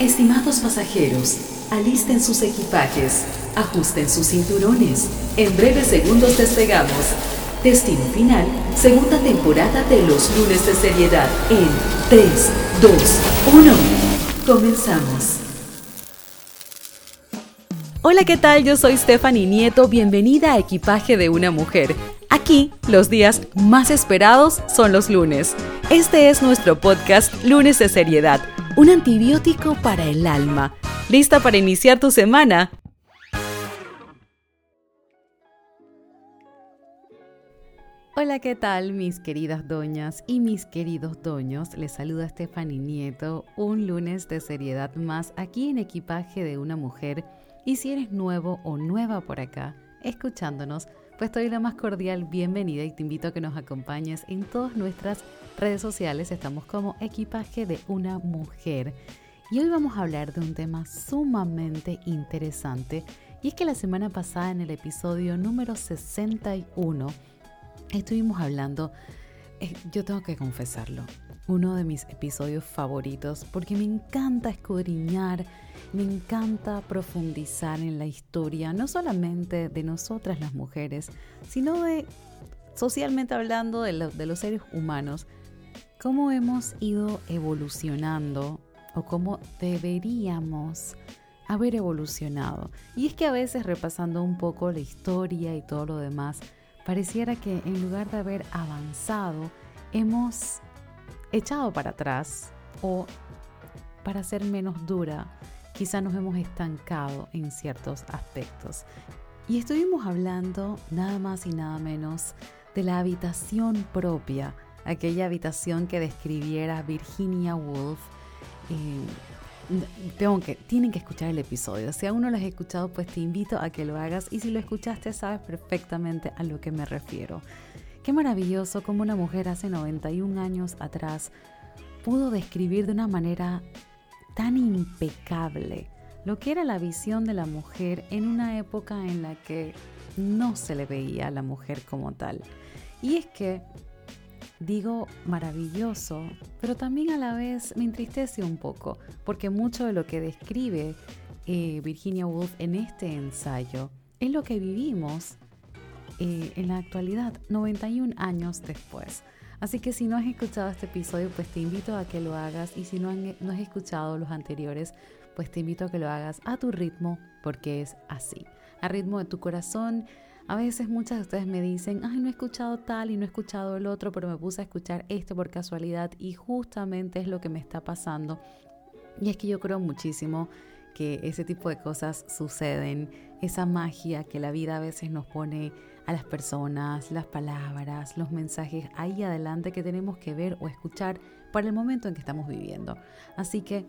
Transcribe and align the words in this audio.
Estimados 0.00 0.56
pasajeros, 0.56 1.36
alisten 1.70 2.20
sus 2.20 2.42
equipajes, 2.42 3.22
ajusten 3.54 4.10
sus 4.10 4.26
cinturones. 4.26 5.06
En 5.36 5.56
breves 5.56 5.86
segundos 5.86 6.36
despegamos. 6.36 6.90
Destino 7.62 8.04
final, 8.12 8.44
segunda 8.76 9.18
temporada 9.18 9.84
de 9.84 10.02
los 10.02 10.36
lunes 10.36 10.66
de 10.66 10.74
seriedad 10.74 11.28
en 11.48 11.68
3, 12.10 12.28
2, 12.82 12.92
1. 13.54 13.72
Comenzamos. 14.46 15.43
Hola, 18.06 18.24
¿qué 18.26 18.36
tal? 18.36 18.64
Yo 18.64 18.76
soy 18.76 18.98
Stephanie 18.98 19.46
Nieto, 19.46 19.88
bienvenida 19.88 20.52
a 20.52 20.58
Equipaje 20.58 21.16
de 21.16 21.30
una 21.30 21.50
Mujer. 21.50 21.94
Aquí, 22.28 22.70
los 22.86 23.08
días 23.08 23.48
más 23.54 23.90
esperados 23.90 24.62
son 24.68 24.92
los 24.92 25.08
lunes. 25.08 25.56
Este 25.88 26.28
es 26.28 26.42
nuestro 26.42 26.78
podcast 26.78 27.32
Lunes 27.44 27.78
de 27.78 27.88
Seriedad, 27.88 28.42
un 28.76 28.90
antibiótico 28.90 29.74
para 29.76 30.04
el 30.04 30.26
alma. 30.26 30.74
¿Lista 31.08 31.40
para 31.40 31.56
iniciar 31.56 31.98
tu 31.98 32.10
semana? 32.10 32.70
Hola, 38.16 38.38
¿qué 38.38 38.54
tal 38.54 38.92
mis 38.92 39.18
queridas 39.18 39.66
doñas 39.66 40.24
y 40.26 40.40
mis 40.40 40.66
queridos 40.66 41.22
doños? 41.22 41.74
Les 41.78 41.92
saluda 41.92 42.28
Stephanie 42.28 42.80
Nieto, 42.80 43.46
un 43.56 43.86
lunes 43.86 44.28
de 44.28 44.40
seriedad 44.40 44.94
más 44.94 45.32
aquí 45.38 45.70
en 45.70 45.78
Equipaje 45.78 46.44
de 46.44 46.58
una 46.58 46.76
Mujer. 46.76 47.24
Y 47.66 47.76
si 47.76 47.92
eres 47.92 48.12
nuevo 48.12 48.60
o 48.62 48.76
nueva 48.76 49.22
por 49.22 49.40
acá, 49.40 49.74
escuchándonos, 50.02 50.86
pues 51.18 51.32
te 51.32 51.40
doy 51.40 51.48
la 51.48 51.60
más 51.60 51.74
cordial 51.74 52.24
bienvenida 52.24 52.84
y 52.84 52.90
te 52.90 53.02
invito 53.02 53.28
a 53.28 53.32
que 53.32 53.40
nos 53.40 53.56
acompañes 53.56 54.24
en 54.28 54.44
todas 54.44 54.76
nuestras 54.76 55.24
redes 55.56 55.80
sociales. 55.80 56.30
Estamos 56.30 56.66
como 56.66 56.94
Equipaje 57.00 57.64
de 57.64 57.78
una 57.88 58.18
Mujer. 58.18 58.92
Y 59.50 59.60
hoy 59.60 59.70
vamos 59.70 59.96
a 59.96 60.02
hablar 60.02 60.34
de 60.34 60.42
un 60.42 60.52
tema 60.52 60.84
sumamente 60.84 62.00
interesante. 62.04 63.02
Y 63.42 63.48
es 63.48 63.54
que 63.54 63.64
la 63.64 63.74
semana 63.74 64.10
pasada 64.10 64.50
en 64.50 64.60
el 64.60 64.70
episodio 64.70 65.38
número 65.38 65.74
61 65.74 67.06
estuvimos 67.94 68.42
hablando, 68.42 68.92
yo 69.92 70.04
tengo 70.04 70.22
que 70.22 70.36
confesarlo, 70.36 71.02
uno 71.46 71.74
de 71.74 71.84
mis 71.84 72.04
episodios 72.04 72.64
favoritos 72.64 73.44
porque 73.52 73.76
me 73.76 73.84
encanta 73.84 74.50
escudriñar, 74.50 75.44
me 75.92 76.02
encanta 76.02 76.80
profundizar 76.82 77.80
en 77.80 77.98
la 77.98 78.06
historia, 78.06 78.72
no 78.72 78.88
solamente 78.88 79.68
de 79.68 79.82
nosotras 79.82 80.40
las 80.40 80.54
mujeres, 80.54 81.10
sino 81.48 81.82
de, 81.82 82.06
socialmente 82.74 83.34
hablando, 83.34 83.82
de, 83.82 83.92
de 83.92 84.26
los 84.26 84.38
seres 84.38 84.62
humanos, 84.72 85.26
cómo 86.00 86.30
hemos 86.30 86.74
ido 86.80 87.20
evolucionando 87.28 88.60
o 88.94 89.04
cómo 89.04 89.40
deberíamos 89.60 90.96
haber 91.48 91.74
evolucionado. 91.74 92.70
Y 92.96 93.06
es 93.06 93.14
que 93.14 93.26
a 93.26 93.32
veces 93.32 93.64
repasando 93.64 94.22
un 94.22 94.38
poco 94.38 94.72
la 94.72 94.80
historia 94.80 95.54
y 95.56 95.62
todo 95.62 95.86
lo 95.86 95.96
demás, 95.98 96.40
pareciera 96.84 97.36
que 97.36 97.62
en 97.64 97.82
lugar 97.82 98.10
de 98.10 98.18
haber 98.18 98.46
avanzado, 98.52 99.50
hemos 99.92 100.60
echado 101.32 101.72
para 101.72 101.90
atrás 101.90 102.50
o, 102.82 103.06
para 104.02 104.22
ser 104.22 104.44
menos 104.44 104.86
dura, 104.86 105.38
quizá 105.74 106.00
nos 106.00 106.14
hemos 106.14 106.36
estancado 106.36 107.28
en 107.32 107.50
ciertos 107.50 108.04
aspectos. 108.08 108.84
Y 109.48 109.58
estuvimos 109.58 110.06
hablando 110.06 110.78
nada 110.90 111.18
más 111.18 111.46
y 111.46 111.50
nada 111.50 111.78
menos 111.78 112.34
de 112.74 112.82
la 112.82 112.98
habitación 112.98 113.86
propia, 113.92 114.54
aquella 114.84 115.26
habitación 115.26 115.86
que 115.86 116.00
describiera 116.00 116.82
Virginia 116.82 117.54
Woolf. 117.54 118.00
Eh, 118.70 119.06
tengo 120.18 120.40
que, 120.40 120.54
tienen 120.54 120.90
que 120.90 120.98
escuchar 120.98 121.30
el 121.30 121.38
episodio. 121.38 121.92
Si 121.92 122.06
aún 122.06 122.22
no 122.22 122.30
lo 122.30 122.36
has 122.36 122.42
escuchado, 122.42 122.88
pues 122.88 123.06
te 123.06 123.20
invito 123.20 123.58
a 123.58 123.70
que 123.70 123.84
lo 123.84 123.96
hagas. 123.96 124.28
Y 124.30 124.40
si 124.40 124.50
lo 124.50 124.58
escuchaste, 124.58 125.12
sabes 125.12 125.40
perfectamente 125.40 126.32
a 126.36 126.42
lo 126.42 126.60
que 126.60 126.70
me 126.70 126.84
refiero. 126.84 127.42
Qué 128.02 128.12
maravilloso 128.12 128.82
como 128.82 129.02
una 129.02 129.16
mujer 129.16 129.48
hace 129.48 129.70
91 129.70 130.40
años 130.40 130.76
atrás 130.78 131.32
pudo 132.04 132.30
describir 132.30 132.84
de 132.86 132.92
una 132.92 133.08
manera 133.08 133.62
tan 134.34 134.58
impecable 134.58 135.88
lo 136.24 136.38
que 136.38 136.52
era 136.52 136.64
la 136.64 136.78
visión 136.78 137.24
de 137.24 137.34
la 137.34 137.46
mujer 137.46 138.04
en 138.10 138.26
una 138.26 138.58
época 138.58 138.96
en 139.06 139.22
la 139.22 139.34
que 139.34 139.74
no 140.16 140.56
se 140.56 140.74
le 140.74 140.86
veía 140.86 141.28
a 141.28 141.30
la 141.30 141.42
mujer 141.42 141.82
como 141.82 142.12
tal. 142.12 142.40
Y 143.02 143.16
es 143.16 143.26
que 143.26 143.62
digo 144.64 145.06
maravilloso, 145.26 146.24
pero 146.60 146.76
también 146.76 147.10
a 147.10 147.18
la 147.18 147.34
vez 147.34 147.76
me 147.76 147.84
entristece 147.84 148.42
un 148.42 148.56
poco, 148.56 148.98
porque 149.24 149.50
mucho 149.50 149.86
de 149.86 149.92
lo 149.92 150.06
que 150.06 150.20
describe 150.20 150.94
eh, 151.46 151.80
Virginia 151.82 152.26
Woolf 152.26 152.54
en 152.58 152.74
este 152.74 153.12
ensayo 153.12 153.90
es 154.20 154.30
lo 154.30 154.42
que 154.42 154.58
vivimos 154.58 155.36
eh, 156.18 156.52
en 156.56 156.68
la 156.68 156.78
actualidad, 156.78 157.34
91 157.48 158.14
años 158.16 158.62
después. 158.62 159.22
Así 159.60 159.80
que 159.80 159.92
si 159.92 160.06
no 160.06 160.16
has 160.16 160.26
escuchado 160.26 160.70
este 160.70 160.86
episodio, 160.86 161.30
pues 161.30 161.48
te 161.48 161.60
invito 161.60 161.96
a 161.96 162.04
que 162.04 162.20
lo 162.20 162.34
hagas 162.34 162.76
y 162.76 162.84
si 162.84 162.98
no, 162.98 163.12
no 163.12 163.52
has 163.52 163.60
escuchado 163.60 164.18
los 164.18 164.30
anteriores, 164.30 164.94
pues 165.34 165.50
te 165.50 165.60
invito 165.60 165.86
a 165.86 165.90
que 165.90 165.98
lo 165.98 166.08
hagas 166.08 166.40
a 166.44 166.56
tu 166.56 166.70
ritmo, 166.70 167.18
porque 167.42 167.82
es 167.82 167.96
así, 168.08 168.46
a 168.80 168.88
ritmo 168.88 169.18
de 169.18 169.24
tu 169.24 169.40
corazón 169.40 170.06
a 170.46 170.56
veces 170.56 170.88
muchas 170.88 171.18
de 171.18 171.22
ustedes 171.22 171.46
me 171.46 171.62
dicen, 171.62 172.04
ay, 172.04 172.18
no 172.18 172.26
he 172.26 172.30
escuchado 172.30 172.78
tal 172.78 173.10
y 173.10 173.16
no 173.16 173.22
he 173.22 173.26
escuchado 173.26 173.76
el 173.76 173.86
otro, 173.86 174.12
pero 174.12 174.28
me 174.28 174.36
puse 174.36 174.60
a 174.60 174.64
escuchar 174.64 175.06
esto 175.08 175.34
por 175.34 175.50
casualidad 175.50 176.10
y 176.18 176.34
justamente 176.34 177.20
es 177.20 177.28
lo 177.28 177.40
que 177.40 177.48
me 177.48 177.58
está 177.58 177.82
pasando. 177.82 178.38
Y 179.20 179.30
es 179.30 179.36
que 179.36 179.46
yo 179.46 179.58
creo 179.58 179.80
muchísimo 179.80 180.48
que 180.94 181.20
ese 181.22 181.44
tipo 181.44 181.68
de 181.70 181.78
cosas 181.78 182.26
suceden, 182.28 183.10
esa 183.40 183.64
magia 183.64 184.24
que 184.24 184.38
la 184.38 184.50
vida 184.50 184.76
a 184.76 184.80
veces 184.80 185.10
nos 185.10 185.24
pone 185.24 185.72
a 186.06 186.12
las 186.12 186.24
personas, 186.24 187.10
las 187.10 187.26
palabras, 187.26 188.18
los 188.18 188.30
mensajes 188.30 188.88
ahí 188.96 189.22
adelante 189.22 189.72
que 189.72 189.82
tenemos 189.82 190.18
que 190.18 190.34
ver 190.34 190.58
o 190.60 190.68
escuchar 190.68 191.18
para 191.52 191.66
el 191.66 191.72
momento 191.72 192.08
en 192.08 192.14
que 192.14 192.20
estamos 192.20 192.46
viviendo. 192.46 192.96
Así 193.36 193.62
que, 193.62 193.86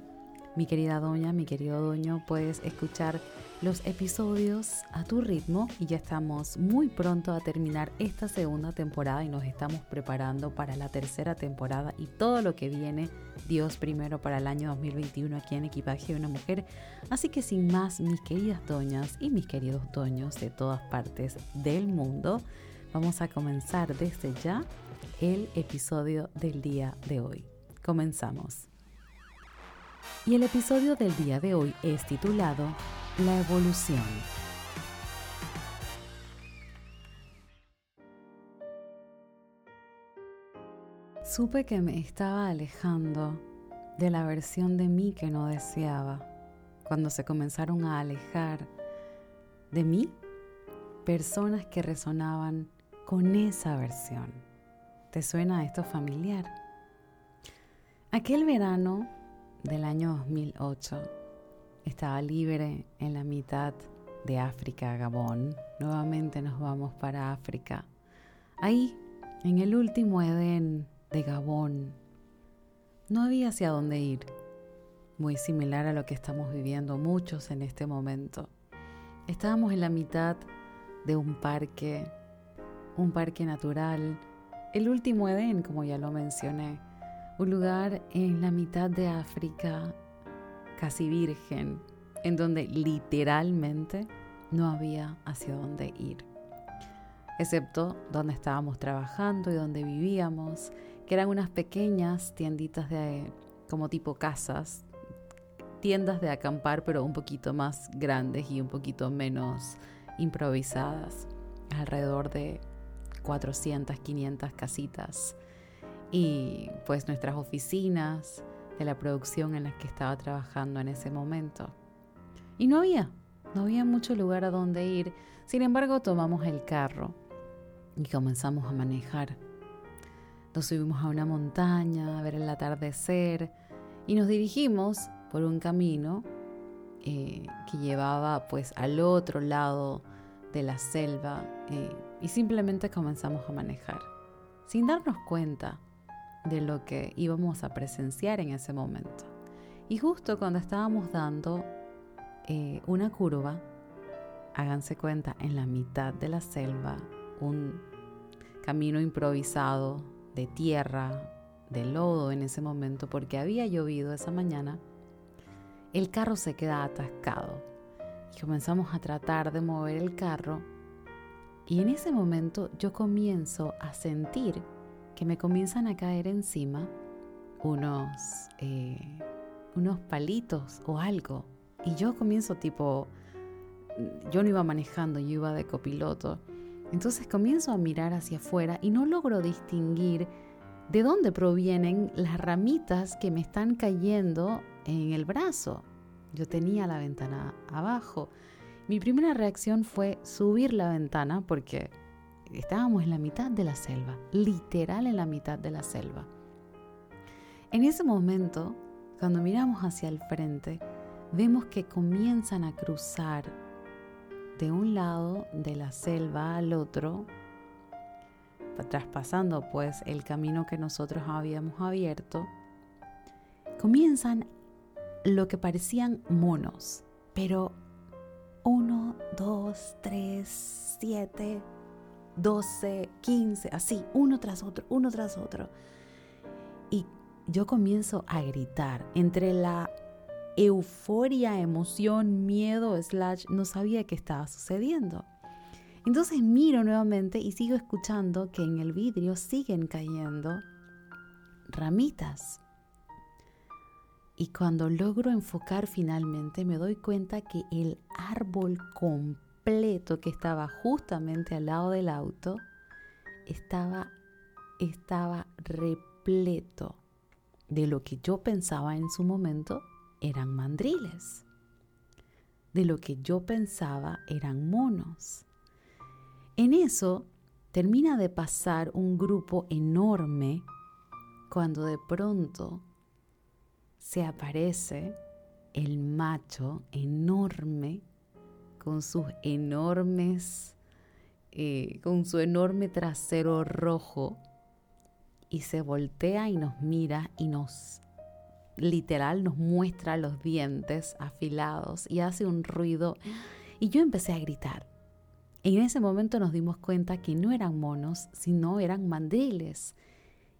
mi 0.56 0.66
querida 0.66 1.02
doña, 1.02 1.34
mi 1.34 1.44
querido 1.44 1.82
doño, 1.82 2.24
puedes 2.26 2.62
escuchar 2.64 3.20
los 3.66 3.82
episodios 3.84 4.84
a 4.92 5.04
tu 5.06 5.22
ritmo 5.22 5.68
y 5.80 5.88
ya 5.88 5.98
estamos 5.98 6.56
muy 6.56 6.88
pronto 6.88 7.34
a 7.34 7.40
terminar 7.40 7.92
esta 7.98 8.28
segunda 8.28 8.74
temporada 8.74 9.24
y 9.24 9.28
nos 9.28 9.44
estamos 9.44 9.82
preparando 9.90 10.54
para 10.54 10.76
la 10.76 10.90
tercera 10.90 11.34
temporada 11.34 11.96
y 11.98 12.06
todo 12.06 12.44
lo 12.44 12.56
que 12.56 12.70
viene 12.70 13.10
Dios 13.48 13.78
primero 13.78 14.22
para 14.22 14.38
el 14.38 14.46
año 14.46 14.70
2021 14.70 15.36
aquí 15.36 15.56
en 15.56 15.66
Equipaje 15.66 16.14
de 16.14 16.20
una 16.20 16.28
Mujer. 16.28 16.64
Así 17.10 17.30
que 17.30 17.42
sin 17.42 17.66
más, 17.66 18.00
mis 18.00 18.22
queridas 18.22 18.64
doñas 18.68 19.18
y 19.20 19.32
mis 19.32 19.48
queridos 19.48 19.82
doños 19.92 20.40
de 20.40 20.52
todas 20.52 20.82
partes 20.92 21.36
del 21.56 21.88
mundo, 21.88 22.44
vamos 22.94 23.20
a 23.22 23.28
comenzar 23.28 23.98
desde 23.98 24.32
ya 24.44 24.64
el 25.22 25.50
episodio 25.56 26.30
del 26.36 26.62
día 26.62 26.96
de 27.08 27.20
hoy. 27.20 27.44
Comenzamos. 27.84 28.68
Y 30.28 30.36
el 30.36 30.44
episodio 30.44 30.96
del 30.96 31.16
día 31.18 31.40
de 31.40 31.56
hoy 31.56 31.74
es 31.82 32.06
titulado 32.06 32.68
la 33.20 33.40
evolución. 33.40 34.04
Supe 41.24 41.66
que 41.66 41.82
me 41.82 41.98
estaba 41.98 42.50
alejando 42.50 43.40
de 43.98 44.10
la 44.10 44.26
versión 44.26 44.76
de 44.76 44.90
mí 44.90 45.14
que 45.14 45.32
no 45.32 45.48
deseaba. 45.48 46.28
Cuando 46.84 47.10
se 47.10 47.24
comenzaron 47.24 47.86
a 47.86 48.02
alejar 48.02 48.68
de 49.72 49.84
mí 49.86 50.10
personas 51.06 51.66
que 51.68 51.82
resonaban 51.82 52.70
con 53.06 53.34
esa 53.36 53.78
versión. 53.78 54.32
¿Te 55.12 55.22
suena 55.22 55.64
esto 55.64 55.86
familiar? 55.86 56.46
Aquel 58.12 58.44
verano 58.44 59.08
del 59.64 59.86
año 59.86 60.18
2008 60.18 61.25
estaba 61.86 62.22
libre 62.22 62.86
en 63.00 63.14
la 63.14 63.24
mitad 63.24 63.74
de 64.26 64.40
África, 64.40 64.98
Gabón. 64.98 65.56
Nuevamente 65.80 66.42
nos 66.42 66.60
vamos 66.60 66.94
para 66.94 67.32
África. 67.32 67.86
Ahí, 68.58 68.98
en 69.44 69.60
el 69.60 69.76
último 69.76 70.22
Edén 70.22 70.88
de 71.12 71.22
Gabón, 71.22 71.94
no 73.08 73.22
había 73.22 73.50
hacia 73.50 73.70
dónde 73.70 74.00
ir. 74.00 74.26
Muy 75.18 75.38
similar 75.38 75.86
a 75.86 75.94
lo 75.94 76.06
que 76.06 76.16
estamos 76.16 76.52
viviendo 76.52 76.98
muchos 76.98 77.52
en 77.52 77.62
este 77.62 77.86
momento. 77.86 78.50
Estábamos 79.28 79.72
en 79.72 79.80
la 79.80 79.90
mitad 79.90 80.36
de 81.06 81.16
un 81.16 81.40
parque, 81.40 82.04
un 82.98 83.12
parque 83.12 83.46
natural, 83.46 84.20
el 84.74 84.90
último 84.90 85.30
Edén, 85.30 85.62
como 85.62 85.84
ya 85.84 85.98
lo 85.98 86.12
mencioné, 86.12 86.80
un 87.38 87.50
lugar 87.50 88.02
en 88.12 88.42
la 88.42 88.52
mitad 88.52 88.90
de 88.90 89.08
África 89.08 89.94
casi 90.76 91.10
virgen, 91.10 91.80
en 92.24 92.36
donde 92.36 92.68
literalmente 92.68 94.08
no 94.52 94.70
había 94.70 95.18
hacia 95.26 95.56
dónde 95.56 95.94
ir, 95.98 96.26
excepto 97.40 97.96
donde 98.12 98.34
estábamos 98.34 98.80
trabajando 98.80 99.52
y 99.52 99.56
donde 99.56 99.84
vivíamos, 99.84 100.72
que 101.06 101.16
eran 101.16 101.30
unas 101.30 101.50
pequeñas 101.50 102.34
tienditas 102.36 102.90
de 102.90 103.32
como 103.70 103.90
tipo 103.90 104.16
casas, 104.16 104.86
tiendas 105.82 106.22
de 106.22 106.30
acampar, 106.30 106.84
pero 106.84 107.04
un 107.04 107.14
poquito 107.14 107.54
más 107.54 107.90
grandes 107.94 108.50
y 108.50 108.62
un 108.62 108.68
poquito 108.68 109.10
menos 109.12 109.78
improvisadas, 110.18 111.28
alrededor 111.78 112.30
de 112.30 112.60
400, 113.24 114.00
500 114.00 114.54
casitas. 114.54 115.36
Y 116.12 116.70
pues 116.86 117.08
nuestras 117.08 117.36
oficinas 117.36 118.44
de 118.78 118.86
la 118.86 118.98
producción 118.98 119.56
en 119.56 119.64
las 119.64 119.74
que 119.76 119.88
estaba 119.88 120.16
trabajando 120.18 120.80
en 120.80 120.88
ese 120.88 121.10
momento. 121.12 121.70
Y 122.58 122.68
no 122.68 122.80
había, 122.80 123.10
no 123.54 123.64
había 123.64 123.86
mucho 123.86 124.16
lugar 124.16 124.46
a 124.46 124.52
donde 124.52 124.86
ir. 124.86 125.14
Sin 125.46 125.62
embargo, 125.62 126.02
tomamos 126.02 126.46
el 126.46 126.64
carro 126.66 127.14
y 127.96 128.06
comenzamos 128.06 128.66
a 128.66 128.72
manejar. 128.72 129.38
Nos 130.54 130.68
subimos 130.68 131.04
a 131.04 131.08
una 131.08 131.26
montaña 131.26 132.20
a 132.20 132.22
ver 132.22 132.36
el 132.36 132.50
atardecer 132.50 133.52
y 134.08 134.16
nos 134.16 134.28
dirigimos 134.28 135.10
por 135.32 135.44
un 135.44 135.60
camino 135.60 136.24
eh, 137.02 137.46
que 137.70 137.78
llevaba 137.78 138.48
pues 138.48 138.74
al 138.78 139.00
otro 139.00 139.42
lado 139.42 140.02
de 140.54 140.64
la 140.64 140.78
selva 140.78 141.44
eh, 141.70 141.96
y 142.22 142.30
simplemente 142.30 142.90
comenzamos 142.90 143.48
a 143.50 143.52
manejar 143.52 144.00
sin 144.66 144.88
darnos 144.88 145.18
cuenta 145.28 145.80
de 146.46 146.62
lo 146.62 146.86
que 146.86 147.14
íbamos 147.16 147.64
a 147.64 147.74
presenciar 147.74 148.40
en 148.40 148.50
ese 148.50 148.74
momento. 148.74 149.26
Y 149.90 149.98
justo 149.98 150.40
cuando 150.40 150.60
estábamos 150.60 151.12
dando 151.12 151.64
eh, 152.48 152.82
una 152.88 153.10
curva, 153.12 153.62
háganse 154.56 154.96
cuenta, 154.96 155.36
en 155.40 155.56
la 155.56 155.66
mitad 155.66 156.14
de 156.14 156.30
la 156.30 156.42
selva, 156.42 156.98
un 157.42 157.82
camino 158.64 159.00
improvisado 159.00 160.02
de 160.34 160.48
tierra, 160.48 161.32
de 161.70 161.86
lodo 161.86 162.32
en 162.32 162.44
ese 162.44 162.62
momento, 162.62 163.08
porque 163.08 163.38
había 163.38 163.66
llovido 163.68 164.14
esa 164.14 164.32
mañana, 164.32 164.80
el 165.94 166.10
carro 166.10 166.36
se 166.36 166.56
queda 166.56 166.84
atascado. 166.84 167.64
Y 168.36 168.42
comenzamos 168.42 168.94
a 168.94 169.00
tratar 169.00 169.52
de 169.52 169.62
mover 169.62 169.98
el 169.98 170.16
carro. 170.16 170.62
Y 171.68 171.82
en 171.82 171.90
ese 171.90 172.12
momento 172.12 172.70
yo 172.78 172.92
comienzo 172.92 173.74
a 173.80 173.94
sentir 173.94 174.62
que 175.16 175.26
me 175.26 175.38
comienzan 175.38 175.88
a 175.88 175.96
caer 175.96 176.28
encima 176.28 176.88
unos, 177.64 178.50
eh, 178.60 179.20
unos 179.76 180.00
palitos 180.00 180.82
o 180.86 181.00
algo. 181.00 181.46
Y 181.86 181.96
yo 181.96 182.16
comienzo 182.16 182.56
tipo, 182.56 183.08
yo 184.32 184.44
no 184.44 184.50
iba 184.50 184.64
manejando, 184.64 185.20
yo 185.20 185.30
iba 185.30 185.54
de 185.54 185.66
copiloto. 185.66 186.40
Entonces 186.92 187.28
comienzo 187.28 187.72
a 187.72 187.78
mirar 187.78 188.14
hacia 188.14 188.38
afuera 188.38 188.80
y 188.82 188.92
no 188.92 189.06
logro 189.06 189.42
distinguir 189.42 190.28
de 190.90 191.04
dónde 191.04 191.32
provienen 191.32 192.12
las 192.16 192.40
ramitas 192.40 193.18
que 193.18 193.32
me 193.32 193.42
están 193.42 193.76
cayendo 193.76 194.62
en 194.86 195.14
el 195.14 195.26
brazo. 195.26 195.84
Yo 196.34 196.48
tenía 196.48 196.86
la 196.86 197.00
ventana 197.00 197.54
abajo. 197.70 198.30
Mi 198.88 199.00
primera 199.00 199.34
reacción 199.34 199.84
fue 199.84 200.20
subir 200.22 200.74
la 200.74 200.90
ventana 200.90 201.42
porque 201.42 201.90
estábamos 202.60 203.04
en 203.04 203.10
la 203.10 203.18
mitad 203.18 203.52
de 203.52 203.64
la 203.64 203.76
selva, 203.76 204.18
literal 204.32 205.08
en 205.08 205.18
la 205.18 205.26
mitad 205.26 205.60
de 205.60 205.72
la 205.72 205.84
selva. 205.84 206.26
En 207.72 207.84
ese 207.84 208.04
momento, 208.04 208.76
cuando 209.20 209.42
miramos 209.42 209.82
hacia 209.82 210.10
el 210.10 210.20
frente, 210.20 210.80
vemos 211.32 211.66
que 211.66 211.86
comienzan 211.86 212.64
a 212.64 212.76
cruzar 212.76 213.46
de 214.60 214.72
un 214.72 214.94
lado 214.94 215.48
de 215.52 215.76
la 215.76 215.92
selva 215.92 216.56
al 216.56 216.74
otro, 216.74 217.26
traspasando 218.90 219.70
pues 219.72 220.02
el 220.06 220.24
camino 220.24 220.66
que 220.66 220.78
nosotros 220.78 221.24
habíamos 221.28 221.80
abierto, 221.82 222.46
comienzan 223.80 224.48
lo 225.24 225.48
que 225.48 225.58
parecían 225.58 226.22
monos, 226.30 227.04
pero 227.34 227.72
uno, 228.64 229.16
dos, 229.38 229.96
tres, 230.02 230.98
siete, 231.00 231.62
12, 232.38 233.10
15, 233.22 233.70
así, 233.72 234.04
uno 234.14 234.40
tras 234.40 234.64
otro, 234.64 234.86
uno 234.90 235.10
tras 235.12 235.38
otro. 235.38 235.70
Y 236.90 237.06
yo 237.48 237.66
comienzo 237.66 238.26
a 238.28 238.42
gritar 238.42 239.06
entre 239.16 239.54
la 239.54 239.90
euforia, 240.58 241.60
emoción, 241.60 242.46
miedo, 242.46 243.02
slash, 243.02 243.46
no 243.50 243.66
sabía 243.66 244.06
qué 244.06 244.16
estaba 244.16 244.48
sucediendo. 244.48 245.26
Entonces 246.06 246.42
miro 246.42 246.84
nuevamente 246.84 247.40
y 247.40 247.52
sigo 247.52 247.76
escuchando 247.76 248.52
que 248.52 248.64
en 248.64 248.78
el 248.78 248.94
vidrio 248.94 249.36
siguen 249.36 249.88
cayendo 249.88 250.62
ramitas. 251.70 252.62
Y 254.38 254.48
cuando 254.48 254.90
logro 254.90 255.32
enfocar 255.32 255.88
finalmente 255.88 256.64
me 256.66 256.78
doy 256.78 256.96
cuenta 256.96 257.42
que 257.42 257.64
el 257.72 257.98
árbol 258.18 258.78
completo 258.94 259.45
que 259.66 260.30
estaba 260.30 260.68
justamente 260.68 261.56
al 261.56 261.66
lado 261.66 261.90
del 261.90 262.08
auto 262.08 262.58
estaba, 263.48 264.12
estaba 264.80 265.48
repleto 265.58 266.96
de 267.68 267.88
lo 267.88 268.04
que 268.04 268.20
yo 268.22 268.44
pensaba 268.44 268.96
en 268.96 269.10
su 269.10 269.24
momento 269.24 269.82
eran 270.22 270.50
mandriles. 270.50 271.46
De 272.74 272.86
lo 272.86 273.00
que 273.00 273.18
yo 273.24 273.48
pensaba 273.48 274.20
eran 274.28 274.70
monos. 274.70 275.46
En 276.58 276.76
eso 276.76 277.26
termina 277.72 278.18
de 278.18 278.30
pasar 278.30 278.92
un 278.94 279.18
grupo 279.18 279.66
enorme 279.72 280.62
cuando 281.50 281.86
de 281.86 281.98
pronto 282.08 282.84
se 283.98 284.24
aparece 284.24 285.16
el 285.74 285.98
macho 285.98 286.84
enorme 286.92 288.04
con 288.86 289.02
sus 289.02 289.26
enormes, 289.42 290.76
eh, 291.52 292.00
con 292.04 292.24
su 292.24 292.38
enorme 292.38 292.88
trasero 292.88 293.64
rojo 293.64 294.38
y 295.50 295.62
se 295.62 295.82
voltea 295.82 296.50
y 296.50 296.58
nos 296.58 296.80
mira 296.82 297.32
y 297.36 297.48
nos, 297.48 298.02
literal, 298.78 299.44
nos 299.44 299.58
muestra 299.58 300.18
los 300.18 300.42
dientes 300.44 301.16
afilados 301.20 302.10
y 302.10 302.20
hace 302.20 302.46
un 302.46 302.64
ruido. 302.64 303.18
Y 303.80 303.90
yo 303.90 304.02
empecé 304.02 304.34
a 304.34 304.40
gritar. 304.40 304.88
En 305.64 305.82
ese 305.82 306.00
momento 306.00 306.40
nos 306.40 306.52
dimos 306.52 306.78
cuenta 306.78 307.18
que 307.18 307.34
no 307.34 307.52
eran 307.52 307.80
monos, 307.80 308.30
sino 308.34 308.80
eran 308.80 309.08
mandriles. 309.08 309.96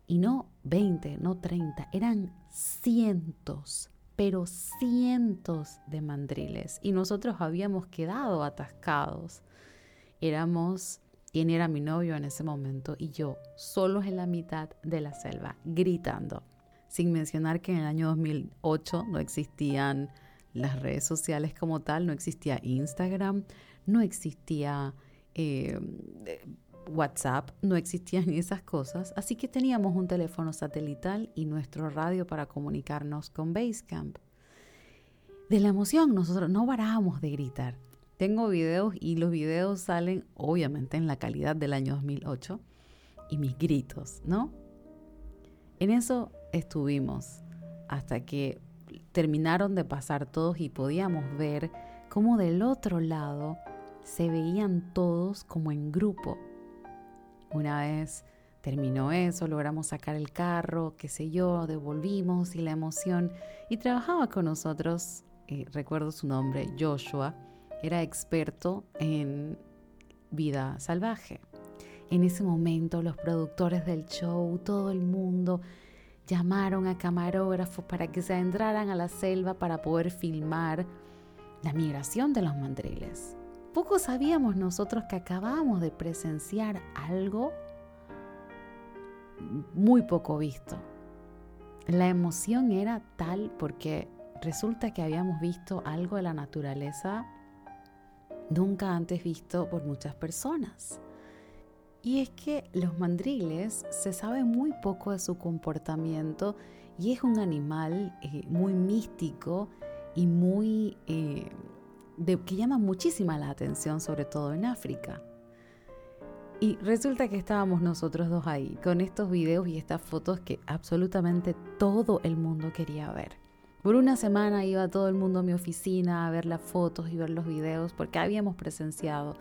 Y 0.08 0.18
no 0.18 0.50
20, 0.64 1.20
no 1.20 1.38
30, 1.38 1.90
eran 1.94 2.34
cientos 2.50 3.92
pero 4.16 4.46
cientos 4.46 5.80
de 5.88 6.02
mandriles 6.02 6.80
y 6.82 6.92
nosotros 6.92 7.36
habíamos 7.40 7.88
quedado 7.88 8.44
atascados. 8.44 9.42
Éramos, 10.22 11.02
quien 11.32 11.50
era 11.50 11.68
mi 11.68 11.82
novio 11.82 12.16
en 12.16 12.26
ese 12.26 12.44
momento 12.44 12.96
y 12.98 13.10
yo, 13.10 13.38
solos 13.58 14.06
en 14.06 14.16
la 14.16 14.26
mitad 14.26 14.70
de 14.84 15.02
la 15.02 15.14
selva, 15.14 15.58
gritando. 15.66 16.44
Sin 16.88 17.12
mencionar 17.12 17.62
que 17.62 17.74
en 17.74 17.80
el 17.80 17.86
año 17.86 18.08
2008 18.08 19.06
no 19.10 19.20
existían 19.20 20.10
las 20.54 20.82
redes 20.82 21.06
sociales 21.06 21.54
como 21.54 21.82
tal, 21.82 22.06
no 22.06 22.14
existía 22.14 22.60
Instagram, 22.64 23.44
no 23.86 24.00
existía 24.00 24.94
eh, 25.34 25.78
WhatsApp, 26.90 27.52
no 27.62 27.76
existían 27.76 28.30
esas 28.30 28.62
cosas, 28.62 29.14
así 29.16 29.36
que 29.36 29.48
teníamos 29.48 29.96
un 29.96 30.08
teléfono 30.08 30.54
satelital 30.54 31.30
y 31.36 31.46
nuestro 31.46 31.90
radio 31.90 32.26
para 32.28 32.46
comunicarnos 32.46 33.30
con 33.30 33.54
Basecamp. 33.54 34.18
De 35.50 35.60
la 35.60 35.68
emoción 35.68 36.16
nosotros 36.16 36.50
no 36.50 36.66
parábamos 36.66 37.22
de 37.22 37.32
gritar. 37.32 37.78
Tengo 38.18 38.48
videos 38.48 38.96
y 39.00 39.18
los 39.18 39.32
videos 39.32 39.82
salen 39.82 40.26
obviamente 40.36 40.98
en 40.98 41.06
la 41.06 41.18
calidad 41.18 41.56
del 41.56 41.74
año 41.74 41.96
2008 41.96 42.60
y 43.30 43.38
mis 43.38 43.58
gritos, 43.58 44.22
¿no? 44.26 44.52
En 45.80 45.92
eso 45.92 46.32
estuvimos 46.54 47.44
hasta 47.90 48.26
que 48.26 48.62
terminaron 49.12 49.76
de 49.76 49.84
pasar 49.84 50.26
todos 50.26 50.60
y 50.60 50.70
podíamos 50.70 51.38
ver 51.38 51.72
cómo 52.10 52.38
del 52.38 52.62
otro 52.62 53.00
lado 53.00 53.58
se 54.04 54.30
veían 54.30 54.94
todos 54.94 55.44
como 55.44 55.72
en 55.72 55.92
grupo 55.92 56.38
una 57.56 57.82
vez 57.82 58.26
terminó 58.62 59.12
eso, 59.12 59.48
logramos 59.48 59.88
sacar 59.88 60.16
el 60.16 60.32
carro, 60.32 60.96
qué 60.98 61.08
sé 61.08 61.30
yo, 61.30 61.68
devolvimos 61.68 62.56
y 62.56 62.62
la 62.62 62.72
emoción. 62.72 63.32
Y 63.70 63.78
trabajaba 63.78 64.28
con 64.28 64.46
nosotros, 64.46 65.24
eh, 65.48 65.66
recuerdo 65.72 66.12
su 66.12 66.28
nombre, 66.28 66.68
Joshua, 66.80 67.36
era 67.82 68.02
experto 68.02 68.84
en 69.00 69.58
vida 70.32 70.80
salvaje. 70.80 71.40
En 72.10 72.24
ese 72.24 72.44
momento 72.44 73.02
los 73.02 73.16
productores 73.18 73.86
del 73.86 74.06
show, 74.06 74.60
todo 74.60 74.92
el 74.92 75.02
mundo, 75.02 75.62
llamaron 76.28 76.88
a 76.88 76.98
camarógrafos 76.98 77.86
para 77.86 78.08
que 78.08 78.22
se 78.22 78.34
adentraran 78.34 78.90
a 78.90 78.96
la 78.96 79.08
selva 79.08 79.54
para 79.54 79.82
poder 79.82 80.12
filmar 80.12 80.86
la 81.62 81.74
migración 81.74 82.34
de 82.34 82.42
los 82.42 82.56
mandriles. 82.56 83.35
Poco 83.76 84.00
sabíamos 84.00 84.56
nosotros 84.56 85.04
que 85.10 85.18
acabábamos 85.18 85.82
de 85.82 85.92
presenciar 85.92 86.82
algo 86.96 87.52
muy 89.74 90.04
poco 90.04 90.38
visto. 90.38 90.78
La 91.86 92.08
emoción 92.08 92.72
era 92.72 93.02
tal 93.18 93.52
porque 93.60 94.08
resulta 94.42 94.94
que 94.94 95.02
habíamos 95.02 95.42
visto 95.42 95.84
algo 95.86 96.16
de 96.16 96.22
la 96.22 96.34
naturaleza 96.34 97.26
nunca 98.50 98.96
antes 98.96 99.22
visto 99.22 99.70
por 99.70 99.84
muchas 99.84 100.16
personas. 100.16 101.02
Y 102.02 102.22
es 102.22 102.30
que 102.30 102.70
los 102.72 102.98
mandriles 102.98 103.86
se 103.90 104.14
sabe 104.14 104.46
muy 104.46 104.72
poco 104.82 105.12
de 105.12 105.20
su 105.20 105.38
comportamiento 105.38 106.56
y 106.98 107.12
es 107.12 107.24
un 107.24 107.40
animal 107.40 108.18
eh, 108.22 108.46
muy 108.48 108.74
místico 108.74 109.68
y 110.16 110.28
muy 110.28 110.96
eh, 111.08 111.50
que 112.46 112.56
llama 112.56 112.78
muchísima 112.78 113.38
la 113.38 113.50
atención, 113.50 114.00
sobre 114.02 114.26
todo 114.26 114.54
en 114.54 114.66
África. 114.66 115.22
Y 116.60 116.78
resulta 116.78 117.28
que 117.28 117.38
estábamos 117.38 117.82
nosotros 117.82 118.30
dos 118.30 118.48
ahí, 118.48 118.78
con 118.84 119.02
estos 119.02 119.30
videos 119.30 119.68
y 119.68 119.78
estas 119.78 120.02
fotos 120.02 120.40
que 120.40 120.60
absolutamente 120.68 121.54
todo 121.78 122.22
el 122.24 122.38
mundo 122.38 122.72
quería 122.74 123.12
ver. 123.12 123.38
Por 123.82 123.96
una 123.96 124.16
semana 124.16 124.66
iba 124.66 124.88
todo 124.88 125.10
el 125.10 125.14
mundo 125.14 125.40
a 125.40 125.44
mi 125.44 125.54
oficina 125.54 126.26
a 126.26 126.32
ver 126.32 126.46
las 126.46 126.62
fotos 126.62 127.10
y 127.12 127.18
ver 127.18 127.30
los 127.30 127.46
videos 127.46 127.94
porque 127.94 128.18
habíamos 128.18 128.56
presenciado. 128.56 129.36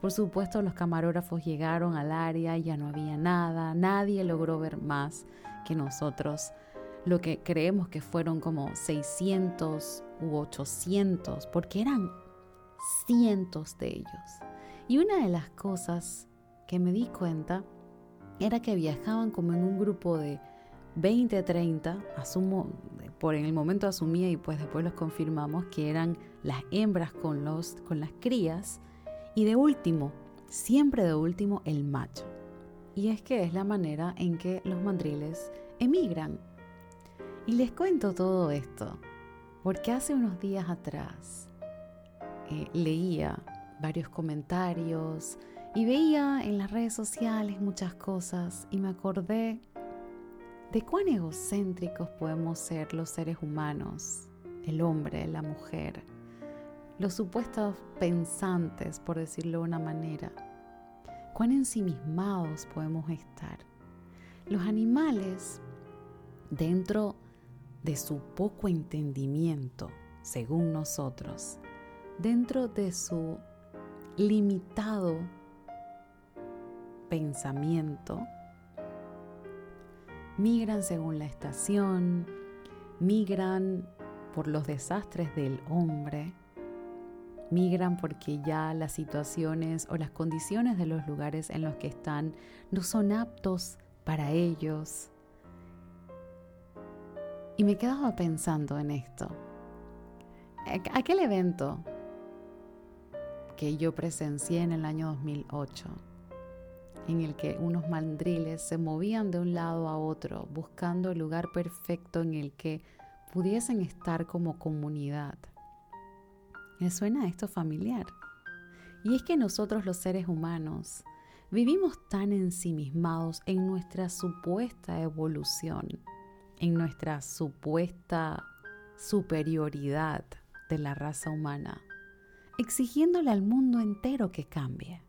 Por 0.00 0.12
supuesto, 0.12 0.62
los 0.62 0.74
camarógrafos 0.74 1.44
llegaron 1.44 1.96
al 1.96 2.12
área, 2.12 2.56
ya 2.58 2.76
no 2.76 2.88
había 2.88 3.16
nada, 3.16 3.74
nadie 3.74 4.22
logró 4.22 4.60
ver 4.60 4.76
más 4.76 5.26
que 5.66 5.74
nosotros. 5.74 6.52
Lo 7.08 7.22
que 7.22 7.42
creemos 7.42 7.88
que 7.88 8.02
fueron 8.02 8.38
como 8.38 8.68
600 8.76 10.04
u 10.20 10.36
800, 10.36 11.46
porque 11.46 11.80
eran 11.80 12.10
cientos 13.06 13.78
de 13.78 13.88
ellos. 13.88 14.30
Y 14.88 14.98
una 14.98 15.16
de 15.22 15.30
las 15.30 15.48
cosas 15.48 16.28
que 16.66 16.78
me 16.78 16.92
di 16.92 17.06
cuenta 17.06 17.64
era 18.38 18.60
que 18.60 18.74
viajaban 18.74 19.30
como 19.30 19.54
en 19.54 19.64
un 19.64 19.78
grupo 19.78 20.18
de 20.18 20.38
20, 20.96 21.42
30, 21.42 22.04
asumo, 22.18 22.66
por 23.18 23.34
en 23.34 23.46
el 23.46 23.54
momento 23.54 23.86
asumía 23.86 24.28
y 24.28 24.36
pues 24.36 24.58
después 24.58 24.84
los 24.84 24.92
confirmamos 24.92 25.64
que 25.66 25.88
eran 25.88 26.18
las 26.42 26.62
hembras 26.70 27.14
con, 27.14 27.42
los, 27.42 27.76
con 27.86 28.00
las 28.00 28.10
crías 28.20 28.82
y 29.34 29.46
de 29.46 29.56
último, 29.56 30.12
siempre 30.48 31.04
de 31.04 31.14
último, 31.14 31.62
el 31.64 31.84
macho. 31.84 32.26
Y 32.94 33.08
es 33.08 33.22
que 33.22 33.44
es 33.44 33.54
la 33.54 33.64
manera 33.64 34.14
en 34.18 34.36
que 34.36 34.60
los 34.66 34.78
mandriles 34.82 35.50
emigran. 35.78 36.38
Y 37.48 37.52
les 37.52 37.72
cuento 37.72 38.12
todo 38.12 38.50
esto 38.50 38.98
porque 39.62 39.90
hace 39.90 40.14
unos 40.14 40.38
días 40.38 40.68
atrás 40.68 41.48
eh, 42.50 42.68
leía 42.74 43.38
varios 43.80 44.10
comentarios, 44.10 45.38
y 45.74 45.86
veía 45.86 46.42
en 46.42 46.58
las 46.58 46.70
redes 46.70 46.92
sociales 46.92 47.58
muchas 47.58 47.94
cosas 47.94 48.68
y 48.70 48.78
me 48.78 48.88
acordé 48.88 49.62
de 50.72 50.82
cuán 50.82 51.08
egocéntricos 51.08 52.10
podemos 52.18 52.58
ser 52.58 52.92
los 52.92 53.08
seres 53.08 53.38
humanos, 53.40 54.28
el 54.66 54.82
hombre, 54.82 55.26
la 55.26 55.40
mujer, 55.40 56.02
los 56.98 57.14
supuestos 57.14 57.76
pensantes, 57.98 59.00
por 59.00 59.16
decirlo 59.16 59.60
de 59.60 59.64
una 59.64 59.78
manera, 59.78 60.30
cuán 61.32 61.52
ensimismados 61.52 62.66
podemos 62.74 63.08
estar. 63.08 63.58
Los 64.46 64.60
animales, 64.66 65.62
dentro 66.50 67.16
de 67.88 67.96
su 67.96 68.18
poco 68.18 68.68
entendimiento, 68.68 69.88
según 70.20 70.74
nosotros, 70.74 71.58
dentro 72.18 72.68
de 72.68 72.92
su 72.92 73.38
limitado 74.18 75.16
pensamiento, 77.08 78.20
migran 80.36 80.82
según 80.82 81.18
la 81.18 81.24
estación, 81.24 82.26
migran 83.00 83.88
por 84.34 84.48
los 84.48 84.66
desastres 84.66 85.34
del 85.34 85.58
hombre, 85.70 86.34
migran 87.50 87.96
porque 87.96 88.38
ya 88.44 88.74
las 88.74 88.92
situaciones 88.92 89.86
o 89.88 89.96
las 89.96 90.10
condiciones 90.10 90.76
de 90.76 90.84
los 90.84 91.06
lugares 91.06 91.48
en 91.48 91.62
los 91.62 91.76
que 91.76 91.86
están 91.86 92.34
no 92.70 92.82
son 92.82 93.12
aptos 93.12 93.78
para 94.04 94.30
ellos. 94.32 95.10
Y 97.58 97.64
me 97.64 97.76
quedaba 97.76 98.16
pensando 98.16 98.78
en 98.78 98.92
esto. 98.92 99.28
Aquel 100.94 101.18
evento 101.18 101.80
que 103.56 103.76
yo 103.76 103.94
presencié 103.94 104.62
en 104.62 104.72
el 104.72 104.84
año 104.84 105.08
2008 105.08 105.88
en 107.08 107.22
el 107.22 107.34
que 107.34 107.56
unos 107.58 107.88
mandriles 107.88 108.62
se 108.62 108.78
movían 108.78 109.30
de 109.30 109.40
un 109.40 109.54
lado 109.54 109.88
a 109.88 109.98
otro 109.98 110.46
buscando 110.52 111.10
el 111.10 111.18
lugar 111.18 111.50
perfecto 111.52 112.20
en 112.20 112.34
el 112.34 112.52
que 112.52 112.82
pudiesen 113.32 113.80
estar 113.80 114.26
como 114.26 114.58
comunidad. 114.58 115.38
¿Me 116.78 116.90
suena 116.90 117.26
esto 117.26 117.48
familiar? 117.48 118.06
Y 119.02 119.16
es 119.16 119.22
que 119.22 119.36
nosotros 119.36 119.84
los 119.84 119.96
seres 119.96 120.28
humanos 120.28 121.02
vivimos 121.50 121.98
tan 122.08 122.32
ensimismados 122.32 123.40
en 123.46 123.66
nuestra 123.66 124.10
supuesta 124.10 125.00
evolución, 125.00 125.88
en 126.60 126.74
nuestra 126.74 127.20
supuesta 127.22 128.44
superioridad 128.96 130.24
de 130.68 130.78
la 130.78 130.94
raza 130.94 131.30
humana, 131.30 131.80
exigiéndole 132.58 133.30
al 133.30 133.42
mundo 133.42 133.80
entero 133.80 134.32
que 134.32 134.44
cambie. 134.44 135.02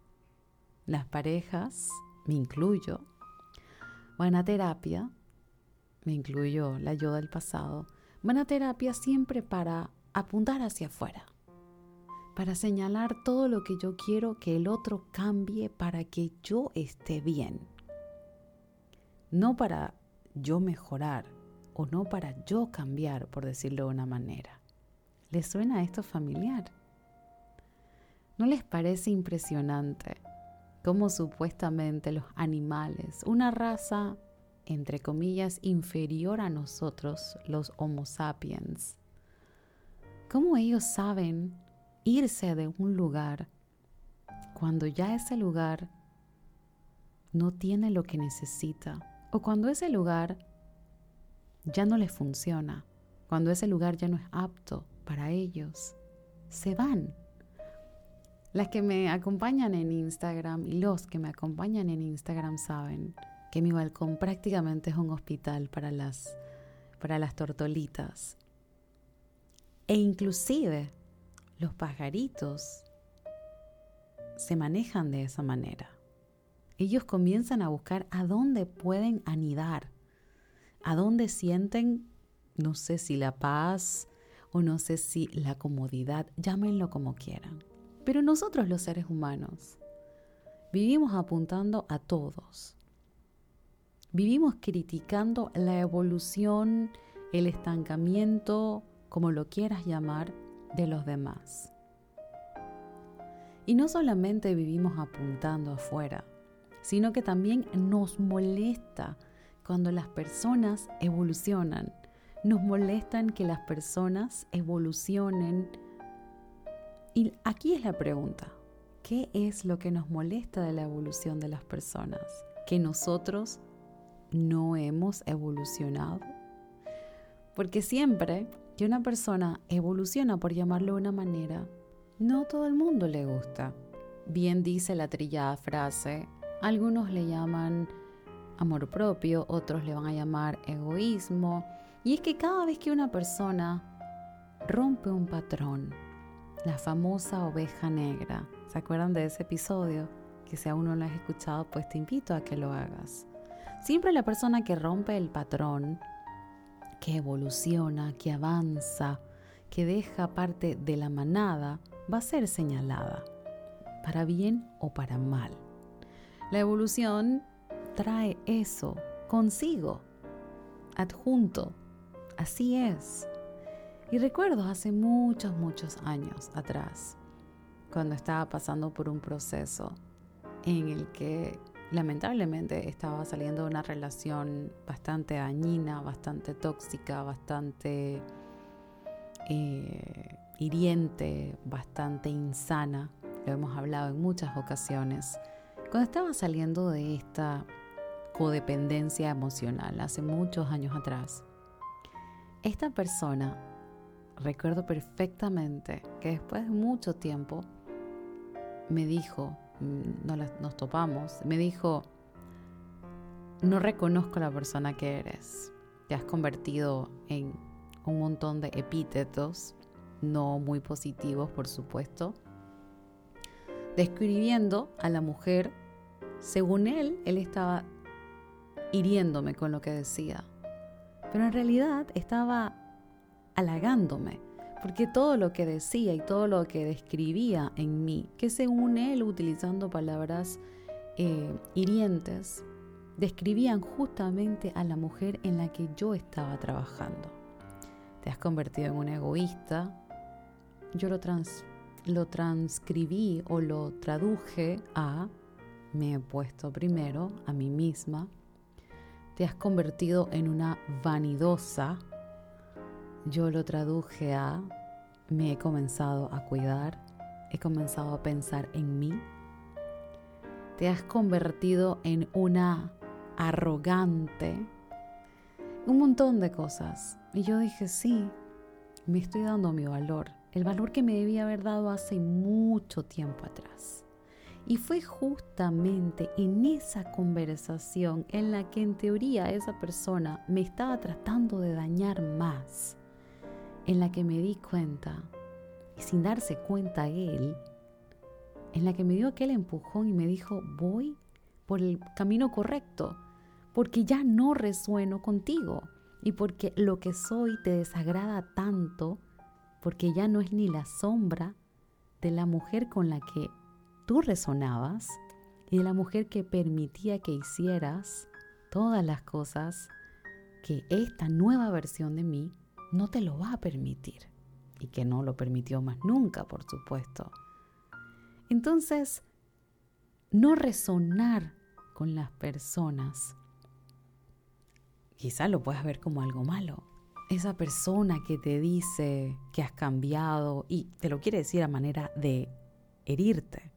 Las 0.85 1.05
parejas, 1.05 1.89
me 2.25 2.35
incluyo, 2.35 3.01
van 4.17 4.35
a 4.35 4.45
terapia, 4.45 5.09
me 6.05 6.13
incluyo 6.13 6.77
la 6.79 6.93
yo 6.93 7.13
del 7.13 7.29
pasado, 7.29 7.87
van 8.21 8.37
a 8.37 8.45
terapia 8.45 8.93
siempre 8.93 9.41
para 9.41 9.89
apuntar 10.13 10.61
hacia 10.61 10.87
afuera, 10.87 11.25
para 12.35 12.55
señalar 12.55 13.15
todo 13.23 13.47
lo 13.47 13.63
que 13.63 13.77
yo 13.77 13.95
quiero 13.97 14.39
que 14.39 14.55
el 14.55 14.67
otro 14.67 15.07
cambie 15.11 15.69
para 15.69 16.03
que 16.03 16.31
yo 16.43 16.71
esté 16.75 17.21
bien, 17.21 17.59
no 19.31 19.55
para 19.55 19.95
yo 20.35 20.59
mejorar 20.59 21.38
o 21.79 21.85
no 21.85 22.03
para 22.03 22.35
yo 22.43 22.71
cambiar, 22.71 23.27
por 23.27 23.45
decirlo 23.45 23.85
de 23.85 23.91
una 23.91 24.05
manera. 24.05 24.59
¿Les 25.31 25.47
suena 25.47 25.81
esto 25.81 26.03
familiar? 26.03 26.65
¿No 28.37 28.45
les 28.45 28.65
parece 28.65 29.11
impresionante 29.11 30.17
cómo 30.83 31.09
supuestamente 31.09 32.11
los 32.11 32.25
animales, 32.35 33.23
una 33.25 33.49
raza 33.51 34.17
entre 34.65 34.99
comillas 34.99 35.59
inferior 35.61 36.41
a 36.41 36.49
nosotros, 36.49 37.39
los 37.47 37.71
Homo 37.77 38.05
sapiens, 38.05 38.97
cómo 40.29 40.57
ellos 40.57 40.83
saben 40.83 41.55
irse 42.03 42.55
de 42.55 42.73
un 42.77 42.97
lugar 42.97 43.47
cuando 44.53 44.85
ya 44.85 45.15
ese 45.15 45.37
lugar 45.37 45.89
no 47.31 47.53
tiene 47.53 47.89
lo 47.89 48.03
que 48.03 48.17
necesita 48.17 48.99
o 49.31 49.41
cuando 49.41 49.69
ese 49.69 49.87
lugar 49.87 50.48
ya 51.65 51.85
no 51.85 51.97
les 51.97 52.11
funciona, 52.11 52.85
cuando 53.27 53.51
ese 53.51 53.67
lugar 53.67 53.97
ya 53.97 54.07
no 54.07 54.17
es 54.17 54.23
apto 54.31 54.85
para 55.05 55.31
ellos, 55.31 55.95
se 56.49 56.75
van 56.75 57.13
las 58.51 58.69
que 58.69 58.81
me 58.81 59.09
acompañan 59.09 59.75
en 59.75 59.91
Instagram 59.91 60.65
y 60.67 60.79
los 60.79 61.05
que 61.05 61.19
me 61.19 61.29
acompañan 61.29 61.91
en 61.91 62.01
Instagram 62.01 62.57
saben 62.57 63.13
que 63.51 63.61
mi 63.61 63.71
balcón 63.71 64.17
prácticamente 64.17 64.89
es 64.89 64.97
un 64.97 65.11
hospital 65.11 65.69
para 65.69 65.91
las, 65.91 66.35
para 66.99 67.19
las 67.19 67.35
tortolitas. 67.35 68.37
E 69.87 69.95
inclusive 69.95 70.91
los 71.59 71.75
pajaritos 71.75 72.83
se 74.35 74.55
manejan 74.55 75.11
de 75.11 75.23
esa 75.23 75.43
manera. 75.43 75.91
Ellos 76.79 77.03
comienzan 77.03 77.61
a 77.61 77.67
buscar 77.67 78.07
a 78.09 78.25
dónde 78.25 78.65
pueden 78.65 79.21
anidar, 79.25 79.91
a 80.83 80.95
dónde 80.95 81.27
sienten, 81.27 82.07
no 82.55 82.75
sé 82.75 82.97
si 82.97 83.15
la 83.15 83.37
paz 83.37 84.07
o 84.51 84.61
no 84.61 84.79
sé 84.79 84.97
si 84.97 85.27
la 85.27 85.55
comodidad, 85.55 86.27
llámenlo 86.37 86.89
como 86.89 87.15
quieran. 87.15 87.63
Pero 88.03 88.21
nosotros 88.21 88.67
los 88.67 88.81
seres 88.81 89.05
humanos 89.09 89.77
vivimos 90.73 91.13
apuntando 91.13 91.85
a 91.89 91.99
todos. 91.99 92.75
Vivimos 94.11 94.55
criticando 94.59 95.51
la 95.53 95.79
evolución, 95.79 96.89
el 97.31 97.45
estancamiento, 97.45 98.83
como 99.07 99.31
lo 99.31 99.49
quieras 99.49 99.85
llamar, 99.85 100.33
de 100.75 100.87
los 100.87 101.05
demás. 101.05 101.71
Y 103.65 103.75
no 103.75 103.87
solamente 103.87 104.55
vivimos 104.55 104.97
apuntando 104.97 105.73
afuera, 105.73 106.25
sino 106.81 107.13
que 107.13 107.21
también 107.21 107.67
nos 107.73 108.19
molesta 108.19 109.17
cuando 109.69 109.91
las 109.91 110.07
personas 110.07 110.89
evolucionan. 110.99 111.93
Nos 112.43 112.59
molestan 112.59 113.29
que 113.29 113.43
las 113.43 113.59
personas 113.67 114.47
evolucionen 114.51 115.69
y 117.13 117.33
aquí 117.43 117.75
es 117.75 117.83
la 117.83 117.93
pregunta, 117.93 118.47
¿qué 119.03 119.29
es 119.31 119.65
lo 119.65 119.77
que 119.77 119.91
nos 119.91 120.09
molesta 120.09 120.63
de 120.63 120.73
la 120.73 120.81
evolución 120.81 121.39
de 121.39 121.49
las 121.49 121.63
personas? 121.63 122.19
¿Que 122.65 122.79
nosotros 122.79 123.59
no 124.31 124.75
hemos 124.75 125.21
evolucionado? 125.27 126.19
Porque 127.53 127.83
siempre 127.83 128.47
que 128.75 128.87
una 128.87 129.03
persona 129.03 129.61
evoluciona, 129.69 130.37
por 130.37 130.51
llamarlo 130.51 130.93
de 130.93 131.01
una 131.01 131.11
manera, 131.11 131.63
no 132.17 132.45
todo 132.45 132.65
el 132.65 132.73
mundo 132.73 133.07
le 133.07 133.23
gusta. 133.23 133.71
Bien 134.25 134.63
dice 134.63 134.95
la 134.95 135.09
trillada 135.09 135.57
frase, 135.57 136.27
algunos 136.63 137.11
le 137.11 137.27
llaman 137.27 137.87
amor 138.59 138.89
propio, 138.89 139.45
otros 139.47 139.85
le 139.85 139.95
van 139.95 140.05
a 140.05 140.11
llamar 140.11 140.59
egoísmo, 140.67 141.65
y 142.03 142.13
es 142.13 142.21
que 142.21 142.37
cada 142.37 142.65
vez 142.65 142.77
que 142.77 142.91
una 142.91 143.09
persona 143.09 143.81
rompe 144.67 145.09
un 145.09 145.25
patrón, 145.25 145.93
la 146.65 146.77
famosa 146.77 147.45
oveja 147.45 147.89
negra, 147.89 148.47
¿se 148.67 148.77
acuerdan 148.77 149.13
de 149.13 149.25
ese 149.25 149.43
episodio? 149.43 150.09
Que 150.45 150.57
si 150.57 150.67
aún 150.67 150.85
no 150.85 150.95
lo 150.95 151.05
has 151.05 151.11
escuchado, 151.11 151.65
pues 151.71 151.87
te 151.87 151.97
invito 151.97 152.35
a 152.35 152.41
que 152.41 152.57
lo 152.57 152.73
hagas. 152.73 153.25
Siempre 153.81 154.11
la 154.11 154.23
persona 154.23 154.63
que 154.63 154.75
rompe 154.75 155.15
el 155.15 155.29
patrón, 155.29 155.97
que 156.99 157.15
evoluciona, 157.15 158.13
que 158.17 158.33
avanza, 158.33 159.21
que 159.69 159.85
deja 159.85 160.33
parte 160.33 160.75
de 160.75 160.97
la 160.97 161.09
manada, 161.09 161.79
va 162.11 162.17
a 162.17 162.21
ser 162.21 162.49
señalada, 162.49 163.23
para 164.03 164.25
bien 164.25 164.69
o 164.79 164.93
para 164.93 165.17
mal. 165.17 165.51
La 166.51 166.59
evolución 166.59 167.43
trae 167.99 168.37
eso 168.45 168.95
consigo, 169.27 169.99
adjunto. 170.95 171.73
Así 172.37 172.77
es. 172.77 173.27
Y 174.09 174.19
recuerdo 174.19 174.63
hace 174.63 174.93
muchos, 174.93 175.53
muchos 175.57 175.97
años 176.05 176.49
atrás, 176.55 177.17
cuando 177.91 178.15
estaba 178.15 178.47
pasando 178.47 178.93
por 178.93 179.09
un 179.09 179.19
proceso 179.19 179.93
en 180.63 180.87
el 180.87 181.07
que 181.07 181.59
lamentablemente 181.91 182.87
estaba 182.87 183.25
saliendo 183.25 183.63
de 183.63 183.67
una 183.67 183.81
relación 183.81 184.71
bastante 184.87 185.33
dañina, 185.33 185.99
bastante 185.99 186.53
tóxica, 186.53 187.21
bastante 187.23 188.21
eh, 189.49 190.37
hiriente, 190.57 191.57
bastante 191.65 192.29
insana. 192.29 193.09
Lo 193.45 193.51
hemos 193.51 193.77
hablado 193.77 194.11
en 194.11 194.21
muchas 194.21 194.55
ocasiones. 194.55 195.37
Cuando 195.91 196.05
estaba 196.05 196.33
saliendo 196.33 196.91
de 196.91 197.15
esta 197.15 197.65
codependencia 198.39 199.29
emocional 199.29 199.99
hace 199.99 200.21
muchos 200.21 200.71
años 200.71 200.95
atrás, 200.95 201.43
esta 202.63 202.89
persona, 202.89 203.57
recuerdo 204.37 204.85
perfectamente 204.85 206.01
que 206.21 206.29
después 206.29 206.63
de 206.63 206.69
mucho 206.69 207.15
tiempo, 207.15 207.59
me 208.87 209.05
dijo, 209.05 209.57
mm, 209.81 210.25
no 210.25 210.37
nos 210.37 210.77
topamos, 210.77 211.41
me 211.43 211.57
dijo, 211.57 212.03
no 213.61 213.77
reconozco 213.77 214.39
la 214.39 214.49
persona 214.49 214.95
que 214.95 215.19
eres. 215.19 215.73
Te 216.07 216.15
has 216.15 216.23
convertido 216.23 217.09
en 217.27 217.51
un 218.05 218.19
montón 218.19 218.61
de 218.61 218.69
epítetos, 218.73 219.75
no 220.21 220.59
muy 220.59 220.79
positivos, 220.79 221.51
por 221.51 221.67
supuesto, 221.67 222.35
describiendo 223.97 224.95
a 224.97 225.09
la 225.09 225.19
mujer, 225.19 225.73
según 226.39 226.87
él, 226.87 227.19
él 227.25 227.37
estaba 227.37 227.83
hiriéndome 228.91 229.55
con 229.55 229.71
lo 229.71 229.81
que 229.81 229.91
decía, 229.91 230.43
pero 231.31 231.45
en 231.45 231.53
realidad 231.53 232.07
estaba 232.15 232.75
halagándome, 233.55 234.39
porque 234.81 235.07
todo 235.07 235.37
lo 235.37 235.51
que 235.51 235.65
decía 235.65 236.13
y 236.13 236.19
todo 236.19 236.47
lo 236.47 236.67
que 236.67 236.85
describía 236.85 237.71
en 237.75 238.05
mí, 238.05 238.29
que 238.37 238.49
según 238.49 238.97
él, 238.97 239.23
utilizando 239.23 239.89
palabras 239.89 240.59
eh, 241.17 241.53
hirientes, 241.75 242.63
describían 243.17 243.81
justamente 243.81 244.71
a 244.75 244.83
la 244.83 244.95
mujer 244.95 245.39
en 245.43 245.57
la 245.57 245.67
que 245.71 245.89
yo 245.95 246.13
estaba 246.13 246.57
trabajando. 246.59 247.29
Te 248.23 248.29
has 248.29 248.37
convertido 248.37 248.87
en 248.87 248.95
un 248.95 249.09
egoísta. 249.09 249.93
Yo 250.93 251.09
lo, 251.09 251.19
lo 252.05 252.27
transcribí 252.27 253.43
o 253.47 253.59
lo 253.59 253.91
traduje 253.99 254.81
a 254.95 255.27
me 255.93 256.13
he 256.13 256.19
puesto 256.19 256.71
primero 256.71 257.31
a 257.45 257.53
mí 257.53 257.69
misma. 257.69 258.27
Te 259.39 259.45
has 259.45 259.55
convertido 259.55 260.27
en 260.33 260.49
una 260.49 260.77
vanidosa 261.01 261.97
yo 263.25 263.49
lo 263.49 263.63
traduje 263.63 264.33
a 264.33 264.61
me 265.29 265.53
he 265.53 265.57
comenzado 265.57 266.29
a 266.33 266.43
cuidar, 266.43 267.01
he 267.51 267.57
comenzado 267.57 268.13
a 268.13 268.21
pensar 268.21 268.67
en 268.73 268.99
mí. 268.99 269.17
Te 270.77 270.89
has 270.89 271.03
convertido 271.03 272.01
en 272.03 272.27
una 272.33 272.91
arrogante, 273.37 274.67
un 275.87 275.99
montón 275.99 276.41
de 276.41 276.51
cosas. 276.51 277.17
Y 277.33 277.43
yo 277.43 277.59
dije, 277.59 277.87
sí, 277.87 278.29
me 279.05 279.19
estoy 279.19 279.43
dando 279.43 279.71
mi 279.71 279.85
valor, 279.85 280.31
el 280.51 280.65
valor 280.65 280.91
que 280.91 281.01
me 281.01 281.13
debía 281.13 281.43
haber 281.43 281.63
dado 281.63 281.91
hace 281.91 282.19
mucho 282.19 283.03
tiempo 283.03 283.45
atrás. 283.45 284.03
Y 284.69 284.77
fue 284.77 285.01
justamente 285.01 286.29
en 286.37 286.63
esa 286.63 287.11
conversación 287.11 288.27
en 288.29 288.51
la 288.51 288.69
que 288.69 288.83
en 288.83 288.95
teoría 288.95 289.49
esa 289.49 289.79
persona 289.79 290.45
me 290.47 290.61
estaba 290.61 290.99
tratando 290.99 291.57
de 291.59 291.73
dañar 291.73 292.21
más 292.21 292.95
en 293.87 293.99
la 293.99 294.11
que 294.11 294.23
me 294.23 294.37
di 294.37 294.57
cuenta, 294.57 295.23
y 295.97 296.03
sin 296.03 296.21
darse 296.21 296.55
cuenta 296.55 297.07
él, 297.07 297.55
en 298.73 298.85
la 298.85 298.93
que 298.93 299.03
me 299.03 299.15
dio 299.15 299.29
aquel 299.29 299.49
empujón 299.49 300.07
y 300.07 300.13
me 300.13 300.27
dijo, 300.27 300.61
voy 300.77 301.17
por 301.65 301.81
el 301.81 301.99
camino 302.15 302.51
correcto, 302.51 303.17
porque 303.73 304.05
ya 304.05 304.23
no 304.23 304.53
resueno 304.53 305.23
contigo 305.23 305.81
y 306.21 306.33
porque 306.33 306.73
lo 306.75 306.99
que 306.99 307.13
soy 307.13 307.57
te 307.63 307.71
desagrada 307.71 308.53
tanto, 308.53 309.17
porque 309.81 310.13
ya 310.13 310.27
no 310.27 310.41
es 310.41 310.53
ni 310.53 310.67
la 310.67 310.85
sombra 310.85 311.55
de 312.21 312.29
la 312.29 312.45
mujer 312.45 312.87
con 312.87 313.09
la 313.09 313.19
que 313.19 313.49
tú 314.09 314.21
resonabas 314.21 315.07
y 315.69 315.77
de 315.77 315.83
la 315.83 315.93
mujer 315.93 316.29
que 316.29 316.43
permitía 316.43 317.19
que 317.19 317.31
hicieras 317.31 318.27
todas 318.71 319.05
las 319.05 319.21
cosas 319.21 319.87
que 320.63 320.83
esta 320.89 321.29
nueva 321.29 321.69
versión 321.69 322.15
de 322.15 322.23
mí 322.23 322.51
no 322.91 323.09
te 323.09 323.21
lo 323.21 323.37
va 323.37 323.53
a 323.53 323.59
permitir. 323.61 324.27
Y 324.79 324.87
que 324.87 325.05
no 325.05 325.21
lo 325.21 325.37
permitió 325.37 325.83
más 325.83 325.99
nunca, 326.03 326.47
por 326.47 326.63
supuesto. 326.63 327.31
Entonces, 328.49 329.21
no 330.31 330.55
resonar 330.55 331.53
con 331.93 332.15
las 332.15 332.31
personas, 332.31 333.35
quizás 335.17 335.51
lo 335.51 335.61
puedas 335.61 335.83
ver 335.83 335.99
como 335.99 336.23
algo 336.23 336.43
malo. 336.43 336.81
Esa 337.29 337.55
persona 337.57 338.23
que 338.25 338.39
te 338.39 338.59
dice 338.59 339.37
que 339.53 339.61
has 339.61 339.73
cambiado 339.73 340.65
y 340.67 340.85
te 340.99 341.09
lo 341.09 341.19
quiere 341.19 341.37
decir 341.37 341.61
a 341.61 341.67
manera 341.67 342.11
de 342.15 342.49
herirte. 343.05 343.71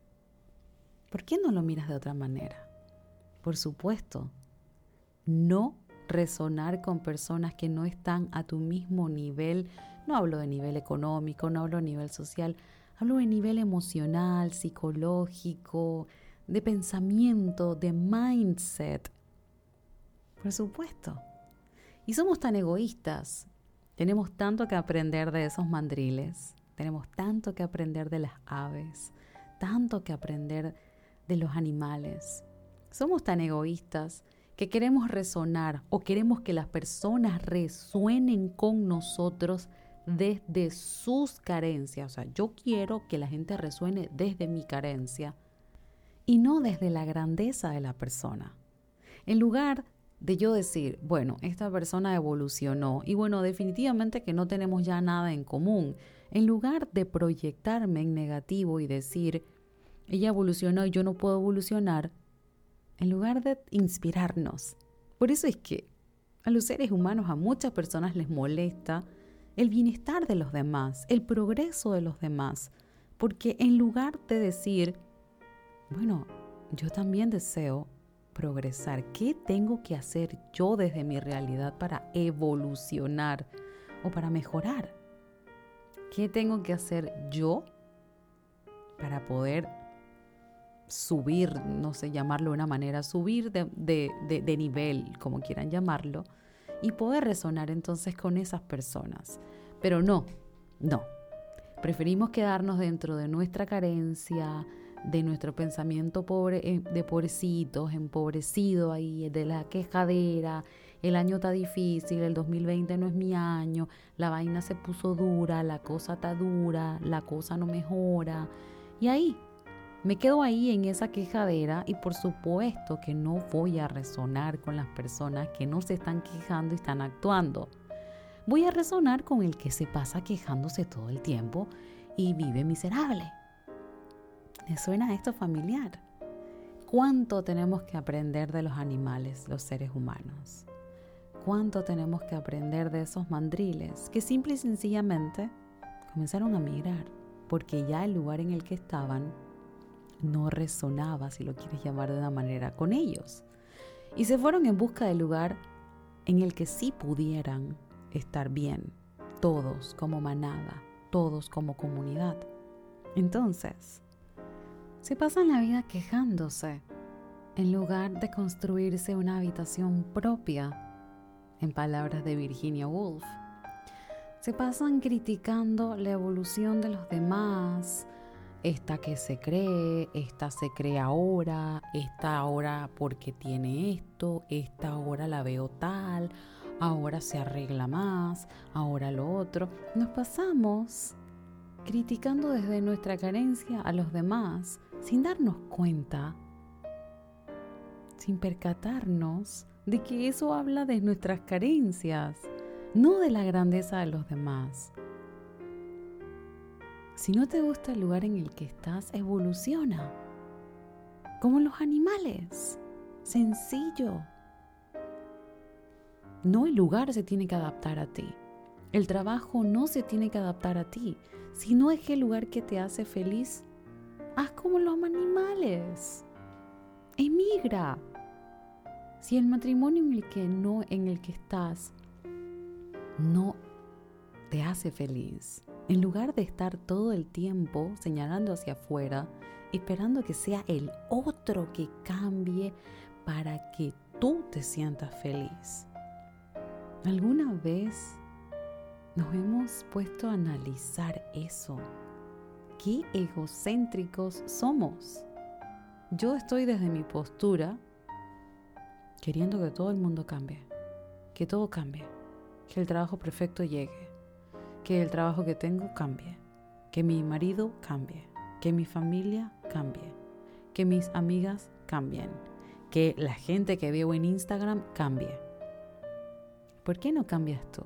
¿Por 1.12 1.25
qué 1.25 1.37
no 1.37 1.53
lo 1.53 1.61
miras 1.61 1.88
de 1.88 1.94
otra 1.94 2.14
manera? 2.14 2.57
Por 3.42 3.59
supuesto, 3.59 4.31
no 5.27 5.77
resonar 6.09 6.81
con 6.81 7.01
personas 7.01 7.53
que 7.53 7.68
no 7.68 7.85
están 7.85 8.31
a 8.33 8.44
tu 8.44 8.59
mismo 8.59 9.11
nivel. 9.11 9.68
No 10.07 10.16
hablo 10.16 10.38
de 10.38 10.46
nivel 10.46 10.75
económico, 10.79 11.51
no 11.51 11.61
hablo 11.61 11.77
de 11.77 11.83
nivel 11.83 12.09
social, 12.09 12.57
hablo 12.96 13.16
de 13.16 13.27
nivel 13.27 13.59
emocional, 13.59 14.53
psicológico, 14.53 16.07
de 16.46 16.62
pensamiento, 16.62 17.75
de 17.75 17.92
mindset. 17.92 19.12
Por 20.42 20.51
supuesto. 20.51 21.20
Y 22.07 22.14
somos 22.14 22.40
tan 22.40 22.57
egoístas. 22.57 23.48
Tenemos 23.96 24.33
tanto 24.33 24.66
que 24.66 24.77
aprender 24.77 25.31
de 25.31 25.44
esos 25.44 25.66
mandriles. 25.66 26.55
Tenemos 26.75 27.07
tanto 27.11 27.55
que 27.55 27.62
aprender 27.62 28.09
de 28.09 28.20
las 28.20 28.33
aves. 28.46 29.12
Tanto 29.61 30.03
que 30.05 30.14
aprender 30.14 30.75
los 31.36 31.56
animales. 31.56 32.44
Somos 32.90 33.24
tan 33.24 33.40
egoístas 33.40 34.24
que 34.56 34.68
queremos 34.68 35.08
resonar 35.08 35.82
o 35.88 36.00
queremos 36.00 36.40
que 36.40 36.52
las 36.52 36.66
personas 36.66 37.42
resuenen 37.42 38.48
con 38.48 38.86
nosotros 38.86 39.68
desde 40.06 40.70
sus 40.70 41.40
carencias. 41.40 42.12
O 42.12 42.14
sea, 42.14 42.24
yo 42.34 42.54
quiero 42.54 43.06
que 43.08 43.18
la 43.18 43.26
gente 43.26 43.56
resuene 43.56 44.10
desde 44.12 44.48
mi 44.48 44.64
carencia 44.64 45.34
y 46.26 46.38
no 46.38 46.60
desde 46.60 46.90
la 46.90 47.04
grandeza 47.04 47.70
de 47.70 47.80
la 47.80 47.92
persona. 47.92 48.54
En 49.26 49.38
lugar 49.38 49.84
de 50.20 50.36
yo 50.36 50.52
decir, 50.52 50.98
bueno, 51.02 51.36
esta 51.42 51.70
persona 51.70 52.14
evolucionó 52.14 53.02
y 53.04 53.14
bueno, 53.14 53.42
definitivamente 53.42 54.22
que 54.22 54.32
no 54.32 54.46
tenemos 54.46 54.82
ya 54.82 55.00
nada 55.00 55.32
en 55.32 55.44
común, 55.44 55.96
en 56.30 56.46
lugar 56.46 56.88
de 56.92 57.04
proyectarme 57.06 58.02
en 58.02 58.14
negativo 58.14 58.78
y 58.80 58.86
decir, 58.86 59.44
ella 60.12 60.29
evolucionó 60.29 60.87
y 60.87 60.90
yo 60.90 61.03
no 61.03 61.14
puedo 61.14 61.37
evolucionar, 61.37 62.12
en 62.98 63.11
lugar 63.11 63.42
de 63.42 63.59
inspirarnos. 63.70 64.77
Por 65.18 65.31
eso 65.31 65.46
es 65.46 65.57
que 65.57 65.88
a 66.44 66.51
los 66.51 66.64
seres 66.64 66.90
humanos, 66.90 67.29
a 67.29 67.35
muchas 67.35 67.72
personas 67.72 68.14
les 68.14 68.29
molesta 68.29 69.05
el 69.57 69.68
bienestar 69.68 70.27
de 70.27 70.35
los 70.35 70.53
demás, 70.53 71.05
el 71.09 71.22
progreso 71.22 71.92
de 71.92 72.01
los 72.01 72.20
demás, 72.20 72.70
porque 73.18 73.57
en 73.59 73.79
lugar 73.79 74.18
de 74.29 74.38
decir, 74.38 74.96
bueno, 75.90 76.27
yo 76.72 76.88
también 76.90 77.31
deseo 77.31 77.88
progresar, 78.33 79.12
¿qué 79.12 79.35
tengo 79.35 79.83
que 79.83 79.94
hacer 79.94 80.38
yo 80.53 80.77
desde 80.77 81.05
mi 81.05 81.20
realidad 81.20 81.77
para 81.79 82.11
evolucionar? 82.14 83.46
o 84.03 84.11
para 84.11 84.31
mejorar. 84.31 84.94
¿Qué 86.14 86.29
tengo 86.29 86.62
que 86.62 86.72
hacer 86.72 87.12
yo 87.31 87.64
para 88.98 89.27
poder 89.27 89.68
subir, 90.92 91.61
no 91.64 91.94
sé 91.94 92.11
llamarlo 92.11 92.50
de 92.50 92.55
una 92.55 92.66
manera, 92.66 93.02
subir 93.02 93.50
de, 93.50 93.66
de, 94.28 94.57
nivel, 94.57 95.16
como 95.18 95.40
quieran 95.40 95.70
llamarlo, 95.70 96.24
y 96.83 96.92
poder 96.92 97.24
resonar 97.24 97.70
entonces 97.70 98.14
con 98.14 98.37
esas 98.37 98.61
personas. 98.61 99.40
Pero 99.81 100.02
no, 100.02 100.26
no. 100.81 101.02
Preferimos 101.81 102.31
quedarnos 102.31 102.78
dentro 102.78 103.16
de 103.16 103.26
nuestra 103.28 103.66
carencia, 103.66 104.66
de 105.05 105.22
nuestro 105.22 105.55
pensamiento 105.55 106.24
pobre, 106.24 106.61
eh, 106.62 106.81
de 106.81 107.02
pobrecitos, 107.02 107.92
empobrecido 107.92 108.92
ahí, 108.92 109.31
de 109.31 109.46
la 109.46 109.64
quejadera, 109.64 110.62
el 111.02 111.16
año 111.16 111.37
está 111.37 111.50
difícil, 111.50 112.20
el 112.20 112.35
2020 112.35 112.96
no 112.96 113.09
es 113.09 113.14
mi 113.14 113.35
año, 113.35 113.88
la 114.16 114.31
vaina 114.31 114.62
se 114.62 114.76
puso 114.76 115.16
dura, 115.16 115.64
la 115.64 115.81
cosa 115.81 116.12
está 116.12 116.35
dura, 116.35 117.00
la 117.02 117.22
cosa 117.22 117.57
no 117.57 117.66
mejora. 117.66 118.48
Y 119.00 119.09
ahí, 119.09 119.37
me 120.04 120.16
quedo 120.16 120.42
ahí 120.42 120.70
en 120.70 120.84
esa 120.84 121.08
quejadera 121.08 121.84
y 121.86 121.94
por 121.94 122.14
supuesto 122.14 123.00
que 123.00 123.14
no 123.14 123.38
voy 123.52 123.78
a 123.78 123.86
resonar 123.86 124.58
con 124.60 124.76
las 124.76 124.88
personas 124.88 125.48
que 125.56 125.64
no 125.64 125.80
se 125.80 125.94
están 125.94 126.22
quejando 126.22 126.74
y 126.74 126.76
están 126.76 127.00
actuando. 127.00 127.68
Voy 128.46 128.64
a 128.64 128.72
resonar 128.72 129.22
con 129.22 129.44
el 129.44 129.56
que 129.56 129.70
se 129.70 129.86
pasa 129.86 130.24
quejándose 130.24 130.84
todo 130.84 131.08
el 131.08 131.22
tiempo 131.22 131.68
y 132.16 132.34
vive 132.34 132.64
miserable. 132.64 133.32
¿Le 134.68 134.76
suena 134.76 135.14
esto 135.14 135.32
familiar? 135.32 136.00
¿Cuánto 136.90 137.44
tenemos 137.44 137.82
que 137.82 137.96
aprender 137.96 138.50
de 138.50 138.62
los 138.62 138.72
animales, 138.72 139.48
los 139.48 139.62
seres 139.62 139.92
humanos? 139.94 140.66
¿Cuánto 141.44 141.84
tenemos 141.84 142.22
que 142.24 142.34
aprender 142.34 142.90
de 142.90 143.02
esos 143.02 143.30
mandriles 143.30 144.10
que 144.10 144.20
simple 144.20 144.54
y 144.54 144.56
sencillamente 144.56 145.48
comenzaron 146.12 146.56
a 146.56 146.60
migrar? 146.60 147.04
Porque 147.48 147.86
ya 147.86 148.04
el 148.04 148.14
lugar 148.14 148.40
en 148.40 148.50
el 148.50 148.64
que 148.64 148.74
estaban 148.74 149.32
no 150.22 150.50
resonaba, 150.50 151.30
si 151.30 151.44
lo 151.44 151.54
quieres 151.54 151.82
llamar 151.85 152.11
de 152.11 152.18
una 152.18 152.30
manera, 152.30 152.74
con 152.74 152.92
ellos. 152.92 153.44
Y 154.16 154.24
se 154.24 154.38
fueron 154.38 154.66
en 154.66 154.78
busca 154.78 155.06
del 155.06 155.18
lugar 155.18 155.56
en 156.26 156.40
el 156.40 156.54
que 156.54 156.66
sí 156.66 156.92
pudieran 156.96 157.76
estar 158.12 158.48
bien, 158.48 158.92
todos 159.40 159.94
como 159.94 160.20
manada, 160.20 160.82
todos 161.11 161.48
como 161.48 161.76
comunidad. 161.76 162.37
Entonces, 163.16 164.02
se 165.00 165.16
pasan 165.16 165.48
la 165.48 165.61
vida 165.61 165.82
quejándose 165.82 166.80
en 167.56 167.72
lugar 167.72 168.20
de 168.20 168.30
construirse 168.30 169.16
una 169.16 169.38
habitación 169.38 170.04
propia, 170.14 170.88
en 171.61 171.72
palabras 171.72 172.24
de 172.24 172.37
Virginia 172.37 172.87
Woolf. 172.87 173.22
Se 174.40 174.52
pasan 174.52 175.00
criticando 175.00 175.96
la 175.96 176.11
evolución 176.11 176.80
de 176.80 176.88
los 176.88 177.08
demás, 177.08 178.06
esta 178.62 178.98
que 178.98 179.16
se 179.16 179.38
cree, 179.38 180.09
esta 180.14 180.51
se 180.51 180.70
cree 180.70 180.98
ahora, 180.98 181.83
esta 181.92 182.38
ahora 182.38 182.88
porque 182.96 183.33
tiene 183.33 183.92
esto, 183.92 184.44
esta 184.48 184.90
ahora 184.90 185.27
la 185.27 185.42
veo 185.42 185.68
tal, 185.68 186.31
ahora 186.81 187.20
se 187.20 187.38
arregla 187.38 187.87
más, 187.87 188.48
ahora 188.72 189.11
lo 189.11 189.33
otro. 189.35 189.68
Nos 189.94 190.09
pasamos 190.09 191.14
criticando 191.85 192.51
desde 192.51 192.81
nuestra 192.81 193.16
carencia 193.16 193.81
a 193.81 193.92
los 193.92 194.12
demás 194.12 194.81
sin 195.01 195.22
darnos 195.22 195.57
cuenta, 195.68 196.37
sin 198.16 198.38
percatarnos 198.38 199.66
de 199.87 200.01
que 200.01 200.29
eso 200.29 200.55
habla 200.55 200.85
de 200.85 201.01
nuestras 201.01 201.40
carencias, 201.40 202.37
no 202.94 203.18
de 203.18 203.31
la 203.31 203.42
grandeza 203.42 203.98
de 203.98 204.07
los 204.07 204.29
demás. 204.29 204.92
Si 207.14 207.33
no 207.33 207.46
te 207.46 207.61
gusta 207.61 207.92
el 207.92 208.01
lugar 208.01 208.25
en 208.25 208.37
el 208.37 208.51
que 208.51 208.64
estás, 208.64 209.12
evoluciona. 209.12 210.12
Como 211.40 211.61
los 211.61 211.81
animales. 211.81 212.79
Sencillo. 213.22 214.22
No 216.42 216.66
el 216.66 216.75
lugar 216.75 217.12
se 217.12 217.22
tiene 217.22 217.46
que 217.46 217.55
adaptar 217.55 217.98
a 217.98 218.07
ti. 218.07 218.35
El 218.92 219.07
trabajo 219.07 219.62
no 219.62 219.87
se 219.87 220.03
tiene 220.03 220.31
que 220.31 220.38
adaptar 220.38 220.79
a 220.79 220.90
ti. 220.90 221.16
Si 221.53 221.75
no 221.75 221.90
es 221.90 222.09
el 222.11 222.20
lugar 222.20 222.48
que 222.48 222.62
te 222.62 222.81
hace 222.81 223.05
feliz, 223.05 223.64
Haz 224.35 224.51
como 224.53 224.79
los 224.79 225.03
animales. 225.05 226.25
Emigra. 227.18 227.98
Si 229.20 229.37
el 229.37 229.46
matrimonio 229.46 230.03
en 230.03 230.14
el 230.14 230.29
que 230.31 230.48
no 230.48 230.83
en 230.88 231.07
el 231.07 231.20
que 231.20 231.33
estás 231.33 231.92
no 233.18 233.55
te 234.51 234.62
hace 234.62 234.90
feliz, 234.90 235.62
en 235.88 236.00
lugar 236.00 236.34
de 236.34 236.42
estar 236.42 236.76
todo 236.76 237.12
el 237.12 237.26
tiempo 237.26 237.92
señalando 238.00 238.52
hacia 238.52 238.74
afuera, 238.74 239.28
esperando 239.72 240.22
que 240.22 240.34
sea 240.34 240.64
el 240.66 240.90
otro 241.08 241.72
que 241.72 241.88
cambie 242.04 242.72
para 243.24 243.70
que 243.72 243.92
tú 244.20 244.44
te 244.50 244.62
sientas 244.62 245.14
feliz. 245.22 245.86
¿Alguna 247.04 247.52
vez 247.52 248.16
nos 249.16 249.34
hemos 249.34 249.84
puesto 249.92 250.28
a 250.28 250.34
analizar 250.34 251.22
eso? 251.34 251.78
qué 252.82 253.02
egocéntricos 253.12 254.42
somos. 254.46 255.24
Yo 256.10 256.34
estoy 256.34 256.64
desde 256.64 256.88
mi 256.88 257.04
postura 257.04 257.78
queriendo 259.20 259.62
que 259.62 259.70
todo 259.70 259.92
el 259.92 259.96
mundo 259.96 260.26
cambie, 260.26 260.66
que 261.32 261.46
todo 261.46 261.70
cambie, 261.70 262.04
que 262.68 262.80
el 262.80 262.86
trabajo 262.86 263.16
perfecto 263.18 263.62
llegue, 263.62 264.08
que 264.84 265.02
el 265.02 265.10
trabajo 265.10 265.44
que 265.44 265.54
tengo 265.54 265.92
cambie, 265.94 266.38
que 266.90 267.02
mi 267.02 267.22
marido 267.22 267.72
cambie, 267.80 268.28
que 268.60 268.72
mi 268.72 268.84
familia 268.84 269.52
cambie, 269.70 270.12
que 270.74 270.84
mis 270.84 271.10
amigas 271.14 271.70
cambien, 271.86 272.30
que 272.90 273.14
la 273.16 273.34
gente 273.34 273.78
que 273.78 273.90
veo 273.90 274.12
en 274.14 274.24
Instagram 274.24 274.82
cambie. 274.94 275.38
¿Por 276.84 276.98
qué 276.98 277.12
no 277.12 277.26
cambias 277.26 277.60
tú? 277.70 277.82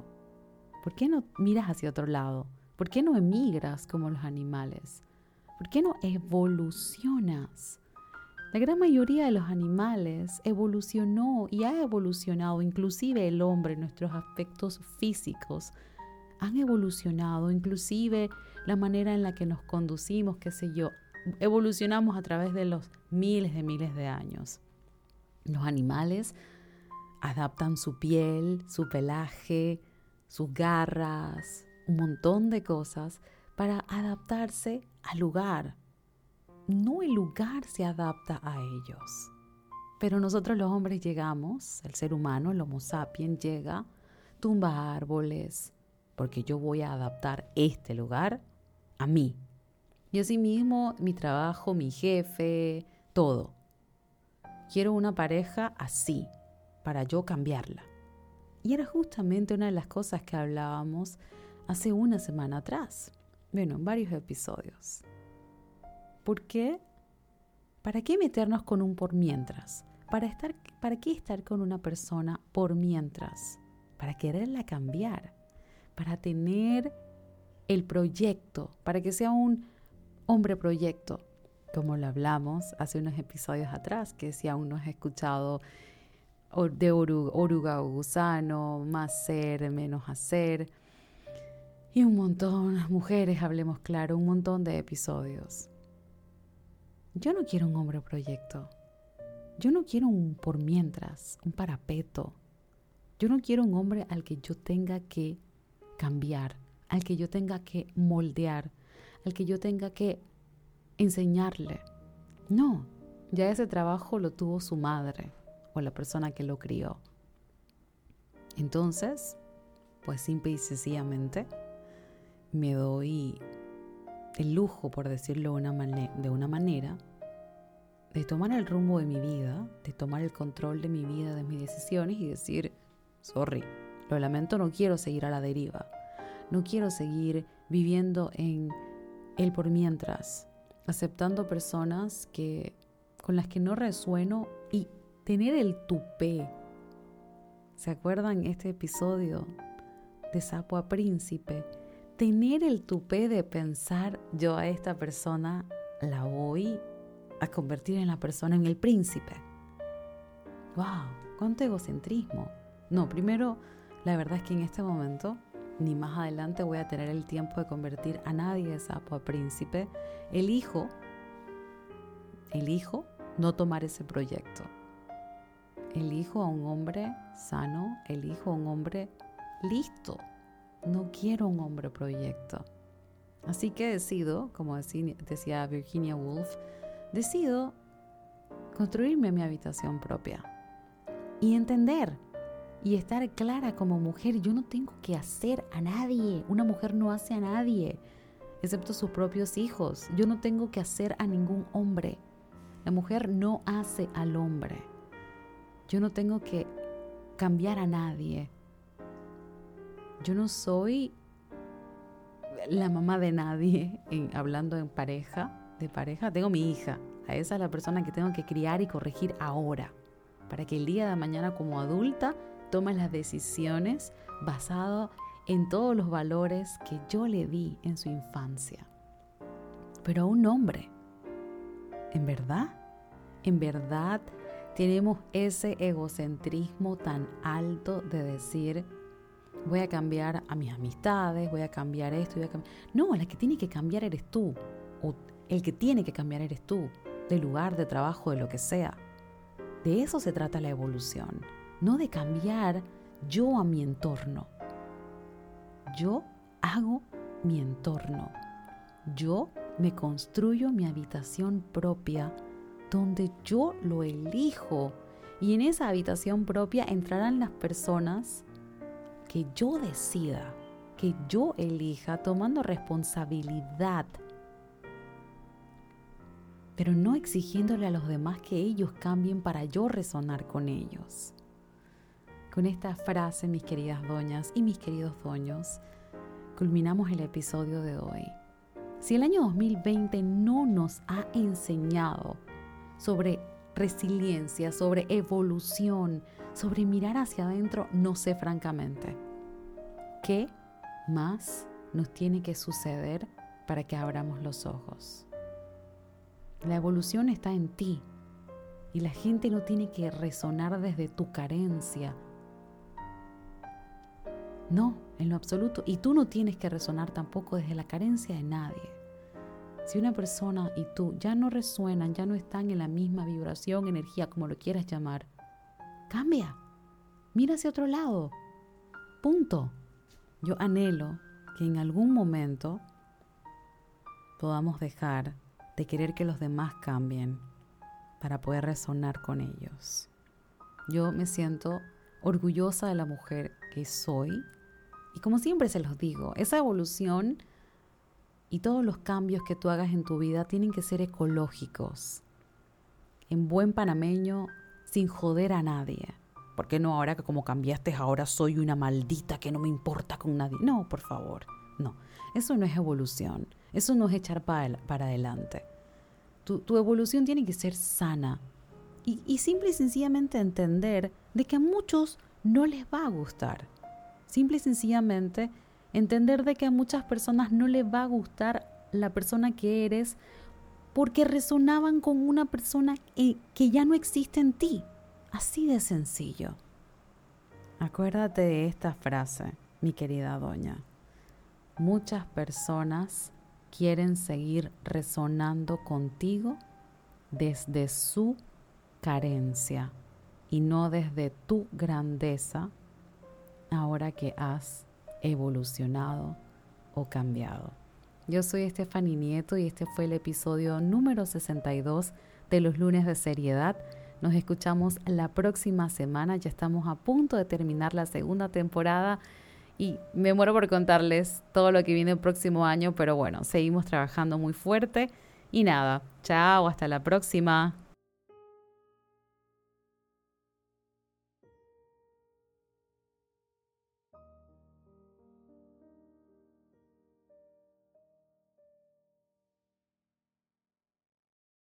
¿Por 0.83 0.95
qué 0.95 1.09
no 1.09 1.25
miras 1.39 1.67
hacia 1.67 1.91
otro 1.91 2.07
lado? 2.07 2.47
¿Por 2.77 2.89
qué 2.89 3.03
no 3.03 3.17
emigras 3.17 3.87
como 3.87 4.11
los 4.11 4.25
animales? 4.25 5.03
¿Por 5.59 5.69
qué 5.69 5.83
no 5.83 5.97
evolucionas? 6.03 7.81
La 8.53 8.61
gran 8.61 8.79
mayoría 8.79 9.27
de 9.27 9.33
los 9.33 9.49
animales 9.51 10.41
evolucionó 10.45 11.47
y 11.51 11.65
ha 11.65 11.83
evolucionado, 11.83 12.63
inclusive 12.63 13.29
el 13.29 13.43
hombre, 13.43 13.77
nuestros 13.77 14.13
aspectos 14.13 14.81
físicos 14.99 15.73
han 16.41 16.57
evolucionado, 16.57 17.51
inclusive 17.51 18.31
la 18.67 18.77
manera 18.77 19.15
en 19.15 19.23
la 19.23 19.35
que 19.35 19.47
nos 19.47 19.63
conducimos, 19.63 20.37
qué 20.39 20.51
sé 20.51 20.73
yo, 20.75 20.91
evolucionamos 21.41 22.17
a 22.17 22.23
través 22.23 22.53
de 22.53 22.65
los 22.65 22.91
miles 23.11 23.55
de 23.55 23.63
miles 23.63 23.95
de 23.95 24.07
años. 24.07 24.61
Los 25.45 25.65
animales 25.65 26.35
adaptan 27.21 27.77
su 27.77 27.99
piel, 27.99 28.65
su 28.69 28.89
pelaje, 28.89 29.81
sus 30.29 30.53
garras, 30.53 31.65
un 31.87 31.97
montón 31.97 32.51
de 32.51 32.63
cosas 32.63 33.21
para 33.57 33.85
adaptarse 33.89 34.89
al 35.03 35.19
lugar. 35.19 35.77
No 36.67 37.03
el 37.03 37.13
lugar 37.13 37.65
se 37.65 37.85
adapta 37.85 38.41
a 38.43 38.57
ellos. 38.61 39.31
Pero 39.99 40.21
nosotros 40.21 40.59
los 40.59 40.71
hombres 40.71 41.01
llegamos, 41.01 41.83
el 41.85 41.95
ser 41.95 42.13
humano, 42.13 42.51
el 42.51 42.61
Homo 42.61 42.81
sapiens 42.81 43.39
llega, 43.39 43.87
tumba 44.41 44.95
árboles, 44.95 45.73
porque 46.17 46.43
yo 46.43 46.59
voy 46.59 46.83
a 46.83 46.93
adaptar 46.93 47.51
este 47.55 47.95
lugar 47.95 48.41
a 48.99 49.07
mí. 49.07 49.37
Y 50.11 50.19
asimismo 50.19 50.95
mi 50.99 51.13
trabajo, 51.13 51.75
mi 51.75 51.91
jefe, 51.91 52.87
todo. 53.13 53.53
Quiero 54.73 54.93
una 54.93 55.15
pareja 55.15 55.75
así, 55.79 56.27
para 56.83 57.03
yo 57.05 57.25
cambiarla. 57.25 57.85
Y 58.63 58.75
era 58.75 58.85
justamente 58.85 59.55
una 59.55 59.67
de 59.67 59.73
las 59.73 59.87
cosas 59.87 60.23
que 60.23 60.37
hablábamos 60.37 61.19
hace 61.69 61.93
una 61.93 62.19
semana 62.19 62.59
atrás. 62.59 63.13
Bueno, 63.53 63.77
en 63.77 63.85
varios 63.85 64.13
episodios. 64.13 65.03
¿Por 66.25 66.43
qué? 66.43 66.81
¿Para 67.83 68.03
qué 68.03 68.19
meternos 68.19 68.65
con 68.65 68.83
un 68.83 68.97
por 68.97 69.13
mientras? 69.13 69.85
¿Para, 70.11 70.27
estar, 70.27 70.55
¿Para 70.81 70.97
qué 70.97 71.13
estar 71.13 71.45
con 71.45 71.61
una 71.61 71.79
persona 71.79 72.41
por 72.53 72.75
mientras? 72.75 73.61
Para 73.97 74.15
quererla 74.15 74.67
cambiar, 74.67 75.36
para 75.97 76.17
tener 76.17 76.93
el 77.67 77.83
proyecto, 77.83 78.71
para 78.85 79.01
que 79.01 79.11
sea 79.11 79.33
un 79.33 79.67
hombre 80.27 80.55
proyecto, 80.55 81.21
como 81.75 81.97
lo 81.97 82.07
hablamos 82.07 82.75
hace 82.79 82.99
unos 82.99 83.19
episodios 83.19 83.73
atrás, 83.73 84.13
que 84.13 84.33
si 84.33 84.47
aún 84.47 84.69
no 84.69 84.77
has 84.77 84.87
escuchado 84.87 85.61
de 86.73 86.93
oruga 86.93 87.83
o 87.83 87.89
gusano, 87.89 88.85
más 88.87 89.27
ser, 89.27 89.69
menos 89.71 90.09
hacer, 90.09 90.69
y 91.93 92.05
un 92.05 92.15
montón, 92.15 92.79
mujeres, 92.91 93.43
hablemos 93.43 93.79
claro, 93.81 94.17
un 94.19 94.27
montón 94.27 94.65
de 94.65 94.79
episodios. 94.79 95.71
Yo 97.15 97.33
no 97.33 97.47
quiero 97.47 97.67
un 97.67 97.77
hombre 97.77 98.01
proyecto. 98.03 98.69
Yo 99.59 99.71
no 99.71 99.85
quiero 99.87 100.09
un 100.09 100.35
por 100.35 100.59
mientras, 100.59 101.39
un 101.43 101.53
parapeto. 101.53 102.35
Yo 103.19 103.31
no 103.31 103.41
quiero 103.41 103.65
un 103.65 103.73
hombre 103.73 104.07
al 104.11 104.25
que 104.25 104.37
yo 104.37 104.55
tenga 104.55 105.01
que 105.01 105.39
cambiar, 105.97 106.57
al 106.89 107.03
que 107.05 107.17
yo 107.17 107.29
tenga 107.29 107.61
que 107.61 107.87
moldear, 107.95 108.71
al 109.25 109.35
que 109.35 109.45
yo 109.45 109.59
tenga 109.59 109.91
que 109.91 110.21
enseñarle. 110.99 111.81
No, 112.49 112.87
ya 113.33 113.51
ese 113.51 113.67
trabajo 113.67 114.19
lo 114.19 114.33
tuvo 114.33 114.61
su 114.61 114.77
madre 114.77 115.33
o 115.75 115.81
la 115.81 115.91
persona 115.91 116.31
que 116.31 116.45
lo 116.45 116.59
crió. 116.59 116.99
Entonces, 118.57 119.37
pues 120.05 120.21
simple 120.21 120.53
y 120.53 120.59
sencillamente, 120.59 121.47
me 122.53 122.73
doy 122.73 123.39
el 124.37 124.55
lujo, 124.55 124.91
por 124.91 125.09
decirlo 125.09 125.55
de 125.55 125.69
una, 125.71 125.73
de 125.73 126.31
una 126.31 126.49
manera, 126.49 126.97
de 128.15 128.25
tomar 128.25 128.53
el 128.53 128.67
rumbo 128.67 128.99
de 128.99 129.07
mi 129.07 129.19
vida, 129.19 129.69
de 129.85 129.93
tomar 129.93 130.23
el 130.23 130.33
control 130.33 130.81
de 130.81 130.89
mi 130.89 131.05
vida, 131.05 131.35
de 131.35 131.43
mis 131.43 131.61
decisiones 131.61 132.17
y 132.19 132.29
decir, 132.29 132.73
sorry, 133.21 133.63
lo 134.09 134.19
lamento, 134.19 134.59
no 134.59 134.71
quiero 134.71 134.99
seguir 134.99 135.25
a 135.27 135.31
la 135.31 135.41
deriva, 135.41 135.87
no 136.51 136.63
quiero 136.63 136.91
seguir 136.91 137.47
viviendo 137.69 138.31
en 138.35 138.69
el 139.37 139.53
por 139.53 139.69
mientras, 139.71 140.49
aceptando 140.87 141.49
personas 141.49 142.27
que 142.33 142.75
con 143.23 143.35
las 143.35 143.49
que 143.49 143.59
no 143.59 143.75
resueno 143.75 144.49
y 144.71 144.87
tener 145.25 145.57
el 145.57 145.75
tupé. 145.87 146.49
¿Se 147.75 147.91
acuerdan 147.91 148.45
este 148.45 148.69
episodio 148.69 149.47
de 150.33 150.41
Sapo 150.41 150.77
a 150.77 150.89
Príncipe? 150.89 151.65
Tener 152.17 152.63
el 152.63 152.85
tupé 152.85 153.29
de 153.29 153.43
pensar 153.43 154.21
yo 154.33 154.57
a 154.57 154.69
esta 154.69 154.95
persona 154.95 155.67
la 156.01 156.25
voy 156.25 156.81
a 157.41 157.49
convertir 157.49 157.99
en 157.99 158.07
la 158.07 158.19
persona 158.19 158.57
en 158.57 158.65
el 158.65 158.77
príncipe. 158.77 159.33
¡Wow! 160.77 161.37
¡Cuánto 161.39 161.65
egocentrismo! 161.65 162.49
No, 162.91 163.09
primero, 163.09 163.59
la 164.07 164.17
verdad 164.17 164.39
es 164.39 164.45
que 164.45 164.55
en 164.55 164.63
este 164.63 164.85
momento, 164.85 165.37
ni 165.81 165.97
más 165.97 166.17
adelante 166.17 166.63
voy 166.63 166.79
a 166.79 166.87
tener 166.87 167.09
el 167.09 167.25
tiempo 167.25 167.61
de 167.61 167.67
convertir 167.67 168.21
a 168.25 168.33
nadie 168.33 168.69
de 168.69 168.79
sapo 168.79 169.17
a 169.17 169.19
príncipe. 169.19 169.89
Elijo, 170.31 170.87
elijo 172.53 173.05
no 173.37 173.53
tomar 173.53 173.83
ese 173.83 174.05
proyecto. 174.05 174.63
Elijo 175.93 176.41
a 176.41 176.47
un 176.47 176.67
hombre 176.67 177.13
sano, 177.35 177.99
elijo 178.07 178.53
a 178.53 178.55
un 178.55 178.69
hombre 178.69 179.11
listo. 179.65 180.19
No 180.87 181.11
quiero 181.11 181.49
un 181.49 181.59
hombre 181.59 181.91
proyecto. 181.91 182.65
Así 183.45 183.73
que 183.73 183.91
decido, 183.91 184.53
como 184.53 184.77
decía 184.77 185.67
Virginia 185.67 186.15
Woolf, 186.15 186.57
decido 187.13 187.75
construirme 188.77 189.33
mi 189.33 189.43
habitación 189.43 189.99
propia 189.99 190.45
y 191.41 191.57
entender 191.57 192.17
y 192.87 192.95
estar 192.95 193.29
clara 193.31 193.75
como 193.75 193.99
mujer. 193.99 194.41
Yo 194.41 194.53
no 194.53 194.63
tengo 194.63 194.93
que 195.03 195.17
hacer 195.17 195.65
a 195.73 195.81
nadie. 195.81 196.45
Una 196.49 196.63
mujer 196.63 196.95
no 196.95 197.11
hace 197.11 197.35
a 197.35 197.41
nadie, 197.41 197.99
excepto 198.63 198.93
sus 198.93 199.11
propios 199.11 199.59
hijos. 199.59 200.09
Yo 200.15 200.25
no 200.25 200.39
tengo 200.39 200.71
que 200.71 200.79
hacer 200.79 201.17
a 201.19 201.27
ningún 201.27 201.67
hombre. 201.73 202.17
La 202.85 202.93
mujer 202.93 203.29
no 203.29 203.63
hace 203.67 204.09
al 204.15 204.37
hombre. 204.37 204.85
Yo 205.89 205.99
no 205.99 206.13
tengo 206.13 206.39
que 206.45 206.65
cambiar 207.35 207.81
a 207.81 207.89
nadie. 207.89 208.51
Yo 210.23 210.35
no 210.35 210.47
soy 210.47 211.13
la 212.71 212.89
mamá 212.89 213.19
de 213.19 213.33
nadie, 213.33 213.99
hablando 214.33 214.77
en 214.77 214.87
pareja 214.89 215.75
de 215.81 215.89
pareja, 215.89 216.31
tengo 216.31 216.51
mi 216.51 216.71
hija. 216.71 217.01
A 217.27 217.35
esa 217.35 217.57
es 217.57 217.61
la 217.61 217.69
persona 217.69 218.05
que 218.05 218.13
tengo 218.13 218.33
que 218.33 218.47
criar 218.47 218.81
y 218.81 218.87
corregir 218.87 219.35
ahora, 219.41 219.91
para 220.49 220.65
que 220.65 220.77
el 220.77 220.87
día 220.87 221.11
de 221.11 221.17
mañana 221.17 221.57
como 221.57 221.81
adulta 221.81 222.37
tome 222.71 222.95
las 222.95 223.13
decisiones 223.13 224.13
basado 224.43 225.11
en 225.47 225.69
todos 225.69 225.97
los 225.97 226.11
valores 226.11 226.79
que 226.89 227.01
yo 227.09 227.27
le 227.27 227.47
di 227.47 227.79
en 227.83 227.97
su 227.97 228.09
infancia. 228.09 228.87
Pero 230.03 230.23
a 230.23 230.27
un 230.27 230.45
hombre, 230.47 230.91
¿en 232.13 232.27
verdad? 232.27 232.75
¿En 233.45 233.59
verdad 233.59 234.21
tenemos 234.75 235.19
ese 235.33 235.77
egocentrismo 235.79 236.97
tan 236.97 237.29
alto 237.43 238.03
de 238.03 238.23
decir, 238.23 238.85
voy 239.65 239.81
a 239.81 239.89
cambiar 239.89 240.43
a 240.49 240.55
mis 240.55 240.73
amistades, 240.73 241.51
voy 241.51 241.63
a 241.63 241.71
cambiar 241.71 242.13
esto, 242.13 242.37
voy 242.37 242.45
a 242.45 242.51
cambiar... 242.51 242.75
No, 242.93 243.15
la 243.15 243.27
que 243.27 243.37
tiene 243.37 243.57
que 243.57 243.69
cambiar 243.69 244.05
eres 244.05 244.25
tú. 244.31 244.55
O 245.03 245.15
el 245.49 245.63
que 245.63 245.73
tiene 245.73 246.05
que 246.05 246.13
cambiar 246.13 246.43
eres 246.43 246.61
tú, 246.63 246.89
de 247.29 247.39
lugar, 247.39 247.77
de 247.77 247.87
trabajo, 247.87 248.31
de 248.31 248.37
lo 248.37 248.49
que 248.49 248.59
sea. 248.59 248.97
De 249.85 250.03
eso 250.03 250.21
se 250.21 250.33
trata 250.33 250.61
la 250.61 250.69
evolución, 250.69 251.41
no 251.81 251.97
de 251.97 252.09
cambiar 252.09 252.83
yo 253.29 253.59
a 253.59 253.65
mi 253.65 253.83
entorno. 253.83 254.47
Yo 255.99 256.23
hago 256.63 257.03
mi 257.43 257.61
entorno. 257.61 258.31
Yo 259.15 259.51
me 259.79 259.95
construyo 259.95 260.71
mi 260.71 260.87
habitación 260.87 261.63
propia 261.73 262.33
donde 262.91 263.31
yo 263.45 263.75
lo 263.83 264.03
elijo. 264.03 264.93
Y 265.41 265.55
en 265.55 265.61
esa 265.61 265.89
habitación 265.89 266.45
propia 266.45 266.85
entrarán 266.85 267.39
las 267.39 267.51
personas 267.51 268.45
que 269.29 269.47
yo 269.55 269.79
decida, 269.79 270.55
que 270.97 271.15
yo 271.29 271.55
elija, 271.59 272.19
tomando 272.19 272.63
responsabilidad 272.63 274.07
pero 276.77 276.93
no 276.93 277.17
exigiéndole 277.17 277.87
a 277.87 277.91
los 277.91 278.07
demás 278.07 278.41
que 278.43 278.57
ellos 278.57 278.93
cambien 278.93 279.41
para 279.41 279.65
yo 279.65 279.89
resonar 279.89 280.47
con 280.47 280.69
ellos. 280.69 281.33
Con 282.57 282.65
esta 282.65 282.97
frase, 282.97 283.49
mis 283.49 283.63
queridas 283.63 284.03
doñas 284.09 284.51
y 284.55 284.63
mis 284.63 284.79
queridos 284.79 285.13
doños, 285.23 285.79
culminamos 286.57 287.11
el 287.11 287.21
episodio 287.21 287.83
de 287.83 287.99
hoy. 287.99 288.33
Si 288.99 289.15
el 289.15 289.25
año 289.25 289.43
2020 289.43 290.23
no 290.23 290.65
nos 290.65 291.03
ha 291.07 291.27
enseñado 291.35 292.39
sobre 292.97 293.41
resiliencia, 293.75 294.73
sobre 294.73 295.05
evolución, 295.11 296.23
sobre 296.55 296.87
mirar 296.87 297.19
hacia 297.19 297.45
adentro, 297.45 297.89
no 297.93 298.15
sé 298.15 298.35
francamente. 298.35 299.15
¿Qué 300.23 300.49
más 301.09 301.67
nos 301.93 302.09
tiene 302.09 302.41
que 302.41 302.55
suceder 302.55 303.29
para 303.67 303.85
que 303.85 303.97
abramos 303.97 304.41
los 304.41 304.65
ojos? 304.65 305.27
La 306.67 306.77
evolución 306.77 307.29
está 307.29 307.53
en 307.53 307.69
ti 307.69 308.03
y 308.95 309.01
la 309.01 309.11
gente 309.11 309.51
no 309.51 309.61
tiene 309.61 309.91
que 309.91 310.11
resonar 310.11 310.81
desde 310.81 311.07
tu 311.07 311.33
carencia. 311.33 312.17
No, 314.71 314.97
en 315.19 315.29
lo 315.29 315.37
absoluto. 315.37 315.83
Y 315.87 315.99
tú 315.99 316.15
no 316.15 316.27
tienes 316.27 316.57
que 316.57 316.69
resonar 316.69 317.11
tampoco 317.11 317.57
desde 317.57 317.75
la 317.75 317.85
carencia 317.85 318.35
de 318.35 318.43
nadie. 318.43 318.91
Si 319.85 319.99
una 319.99 320.13
persona 320.13 320.73
y 320.77 320.85
tú 320.97 321.17
ya 321.19 321.37
no 321.37 321.49
resuenan, 321.49 322.13
ya 322.15 322.27
no 322.27 322.35
están 322.35 322.71
en 322.71 322.79
la 322.79 322.89
misma 322.89 323.25
vibración, 323.25 323.87
energía, 323.87 324.29
como 324.29 324.49
lo 324.49 324.59
quieras 324.59 324.87
llamar, 324.87 325.27
cambia. 326.11 326.57
Mira 327.35 327.55
hacia 327.55 327.71
otro 327.71 327.87
lado. 327.87 328.31
Punto. 329.23 329.71
Yo 330.43 330.57
anhelo 330.59 331.19
que 331.57 331.65
en 331.65 331.79
algún 331.79 332.13
momento 332.13 332.81
podamos 334.41 334.81
dejar 334.81 335.35
de 335.77 335.87
querer 335.87 336.15
que 336.15 336.25
los 336.25 336.41
demás 336.41 336.75
cambien 336.83 337.39
para 338.21 338.41
poder 338.41 338.65
resonar 338.65 339.23
con 339.23 339.41
ellos. 339.41 340.09
Yo 340.89 341.13
me 341.13 341.27
siento 341.27 341.81
orgullosa 342.23 342.89
de 342.89 342.95
la 342.95 343.05
mujer 343.05 343.53
que 343.73 343.85
soy 343.85 344.31
y 345.17 345.21
como 345.21 345.39
siempre 345.39 345.71
se 345.71 345.81
los 345.81 345.97
digo, 345.97 346.35
esa 346.37 346.59
evolución 346.59 347.43
y 348.51 348.59
todos 348.59 348.85
los 348.85 348.99
cambios 348.99 349.43
que 349.49 349.57
tú 349.57 349.71
hagas 349.71 349.91
en 349.91 350.05
tu 350.05 350.19
vida 350.19 350.45
tienen 350.45 350.73
que 350.73 350.83
ser 350.83 351.01
ecológicos, 351.01 352.23
en 353.31 353.49
buen 353.49 353.73
panameño, 353.73 354.49
sin 354.85 355.09
joder 355.09 355.55
a 355.55 355.63
nadie. 355.63 356.15
¿Por 356.55 356.69
qué 356.69 356.79
no 356.79 356.95
ahora 356.95 357.17
que 357.17 357.23
como 357.23 357.45
cambiaste 357.45 357.95
ahora 357.95 358.27
soy 358.27 358.59
una 358.59 358.77
maldita 358.77 359.41
que 359.41 359.51
no 359.51 359.59
me 359.59 359.69
importa 359.69 360.19
con 360.19 360.37
nadie? 360.37 360.59
No, 360.61 360.87
por 360.87 361.01
favor, 361.01 361.47
no. 361.79 361.97
Eso 362.35 362.55
no 362.55 362.67
es 362.67 362.77
evolución. 362.77 363.47
Eso 363.73 363.95
no 363.95 364.09
es 364.09 364.15
echar 364.15 364.45
para, 364.45 364.79
adelante. 364.87 365.63
Tu, 366.45 366.77
evolución 366.77 367.25
tiene 367.25 367.47
que 367.47 367.55
ser 367.55 367.75
sana 367.75 368.39
y, 369.07 369.23
y 369.27 369.39
simple 369.39 369.71
y 369.71 369.73
sencillamente 369.73 370.39
entender 370.39 371.11
de 371.33 371.45
que 371.47 371.57
a 371.57 371.61
muchos 371.61 372.19
no 372.45 372.67
les 372.67 372.85
va 372.85 373.07
a 373.07 373.09
gustar. 373.09 373.67
Simple 374.37 374.59
y 374.59 374.61
sencillamente 374.61 375.51
entender 375.95 376.45
de 376.45 376.57
que 376.57 376.67
a 376.67 376.71
muchas 376.71 377.05
personas 377.05 377.53
no 377.53 377.69
les 377.69 377.87
va 377.87 378.03
a 378.03 378.07
gustar 378.07 378.69
la 378.93 379.09
persona 379.09 379.57
que 379.57 379.87
eres 379.87 380.19
porque 380.93 381.25
resonaban 381.25 382.03
con 382.03 382.29
una 382.29 382.45
persona 382.45 382.97
que 383.15 383.71
ya 383.71 383.87
no 383.87 383.95
existe 383.95 384.41
en 384.41 384.53
ti. 384.53 384.85
Así 385.33 385.67
de 385.67 385.81
sencillo. 385.81 386.55
Acuérdate 387.79 388.43
de 388.43 388.67
esta 388.67 388.93
frase, 388.93 389.55
mi 389.81 389.95
querida 389.95 390.39
doña. 390.39 390.85
Muchas 391.79 392.27
personas 392.27 393.33
quieren 393.75 394.17
seguir 394.17 394.71
resonando 394.85 395.83
contigo 395.83 396.59
desde 397.31 397.89
su 397.89 398.37
carencia 399.01 399.93
y 400.51 400.61
no 400.61 400.91
desde 400.91 401.31
tu 401.31 401.69
grandeza 401.73 402.69
ahora 403.71 404.13
que 404.13 404.35
has 404.37 404.87
evolucionado 405.23 406.37
o 406.95 407.05
cambiado. 407.07 407.71
Yo 408.29 408.43
soy 408.43 408.63
Estefany 408.63 409.15
Nieto 409.17 409.57
y 409.57 409.67
este 409.67 409.87
fue 409.87 410.07
el 410.07 410.13
episodio 410.13 410.81
número 410.81 411.27
62 411.27 412.13
de 412.51 412.61
los 412.61 412.79
lunes 412.79 413.07
de 413.07 413.15
seriedad. 413.15 413.77
Nos 414.21 414.35
escuchamos 414.35 414.99
la 415.05 415.29
próxima 415.29 415.89
semana, 415.91 416.37
ya 416.37 416.49
estamos 416.49 416.89
a 416.89 416.95
punto 416.95 417.37
de 417.37 417.45
terminar 417.45 417.95
la 417.95 418.07
segunda 418.07 418.49
temporada 418.49 419.21
y 419.79 419.99
me 420.15 420.33
muero 420.35 420.55
por 420.55 420.69
contarles 420.69 421.43
todo 421.53 421.71
lo 421.71 421.85
que 421.85 421.95
viene 421.95 422.13
el 422.13 422.19
próximo 422.19 422.65
año, 422.65 422.95
pero 422.95 423.15
bueno, 423.15 423.45
seguimos 423.45 423.85
trabajando 423.85 424.39
muy 424.39 424.55
fuerte 424.55 425.11
y 425.53 425.65
nada, 425.65 426.03
chao, 426.23 426.67
hasta 426.67 426.89
la 426.89 427.05
próxima. 427.05 427.75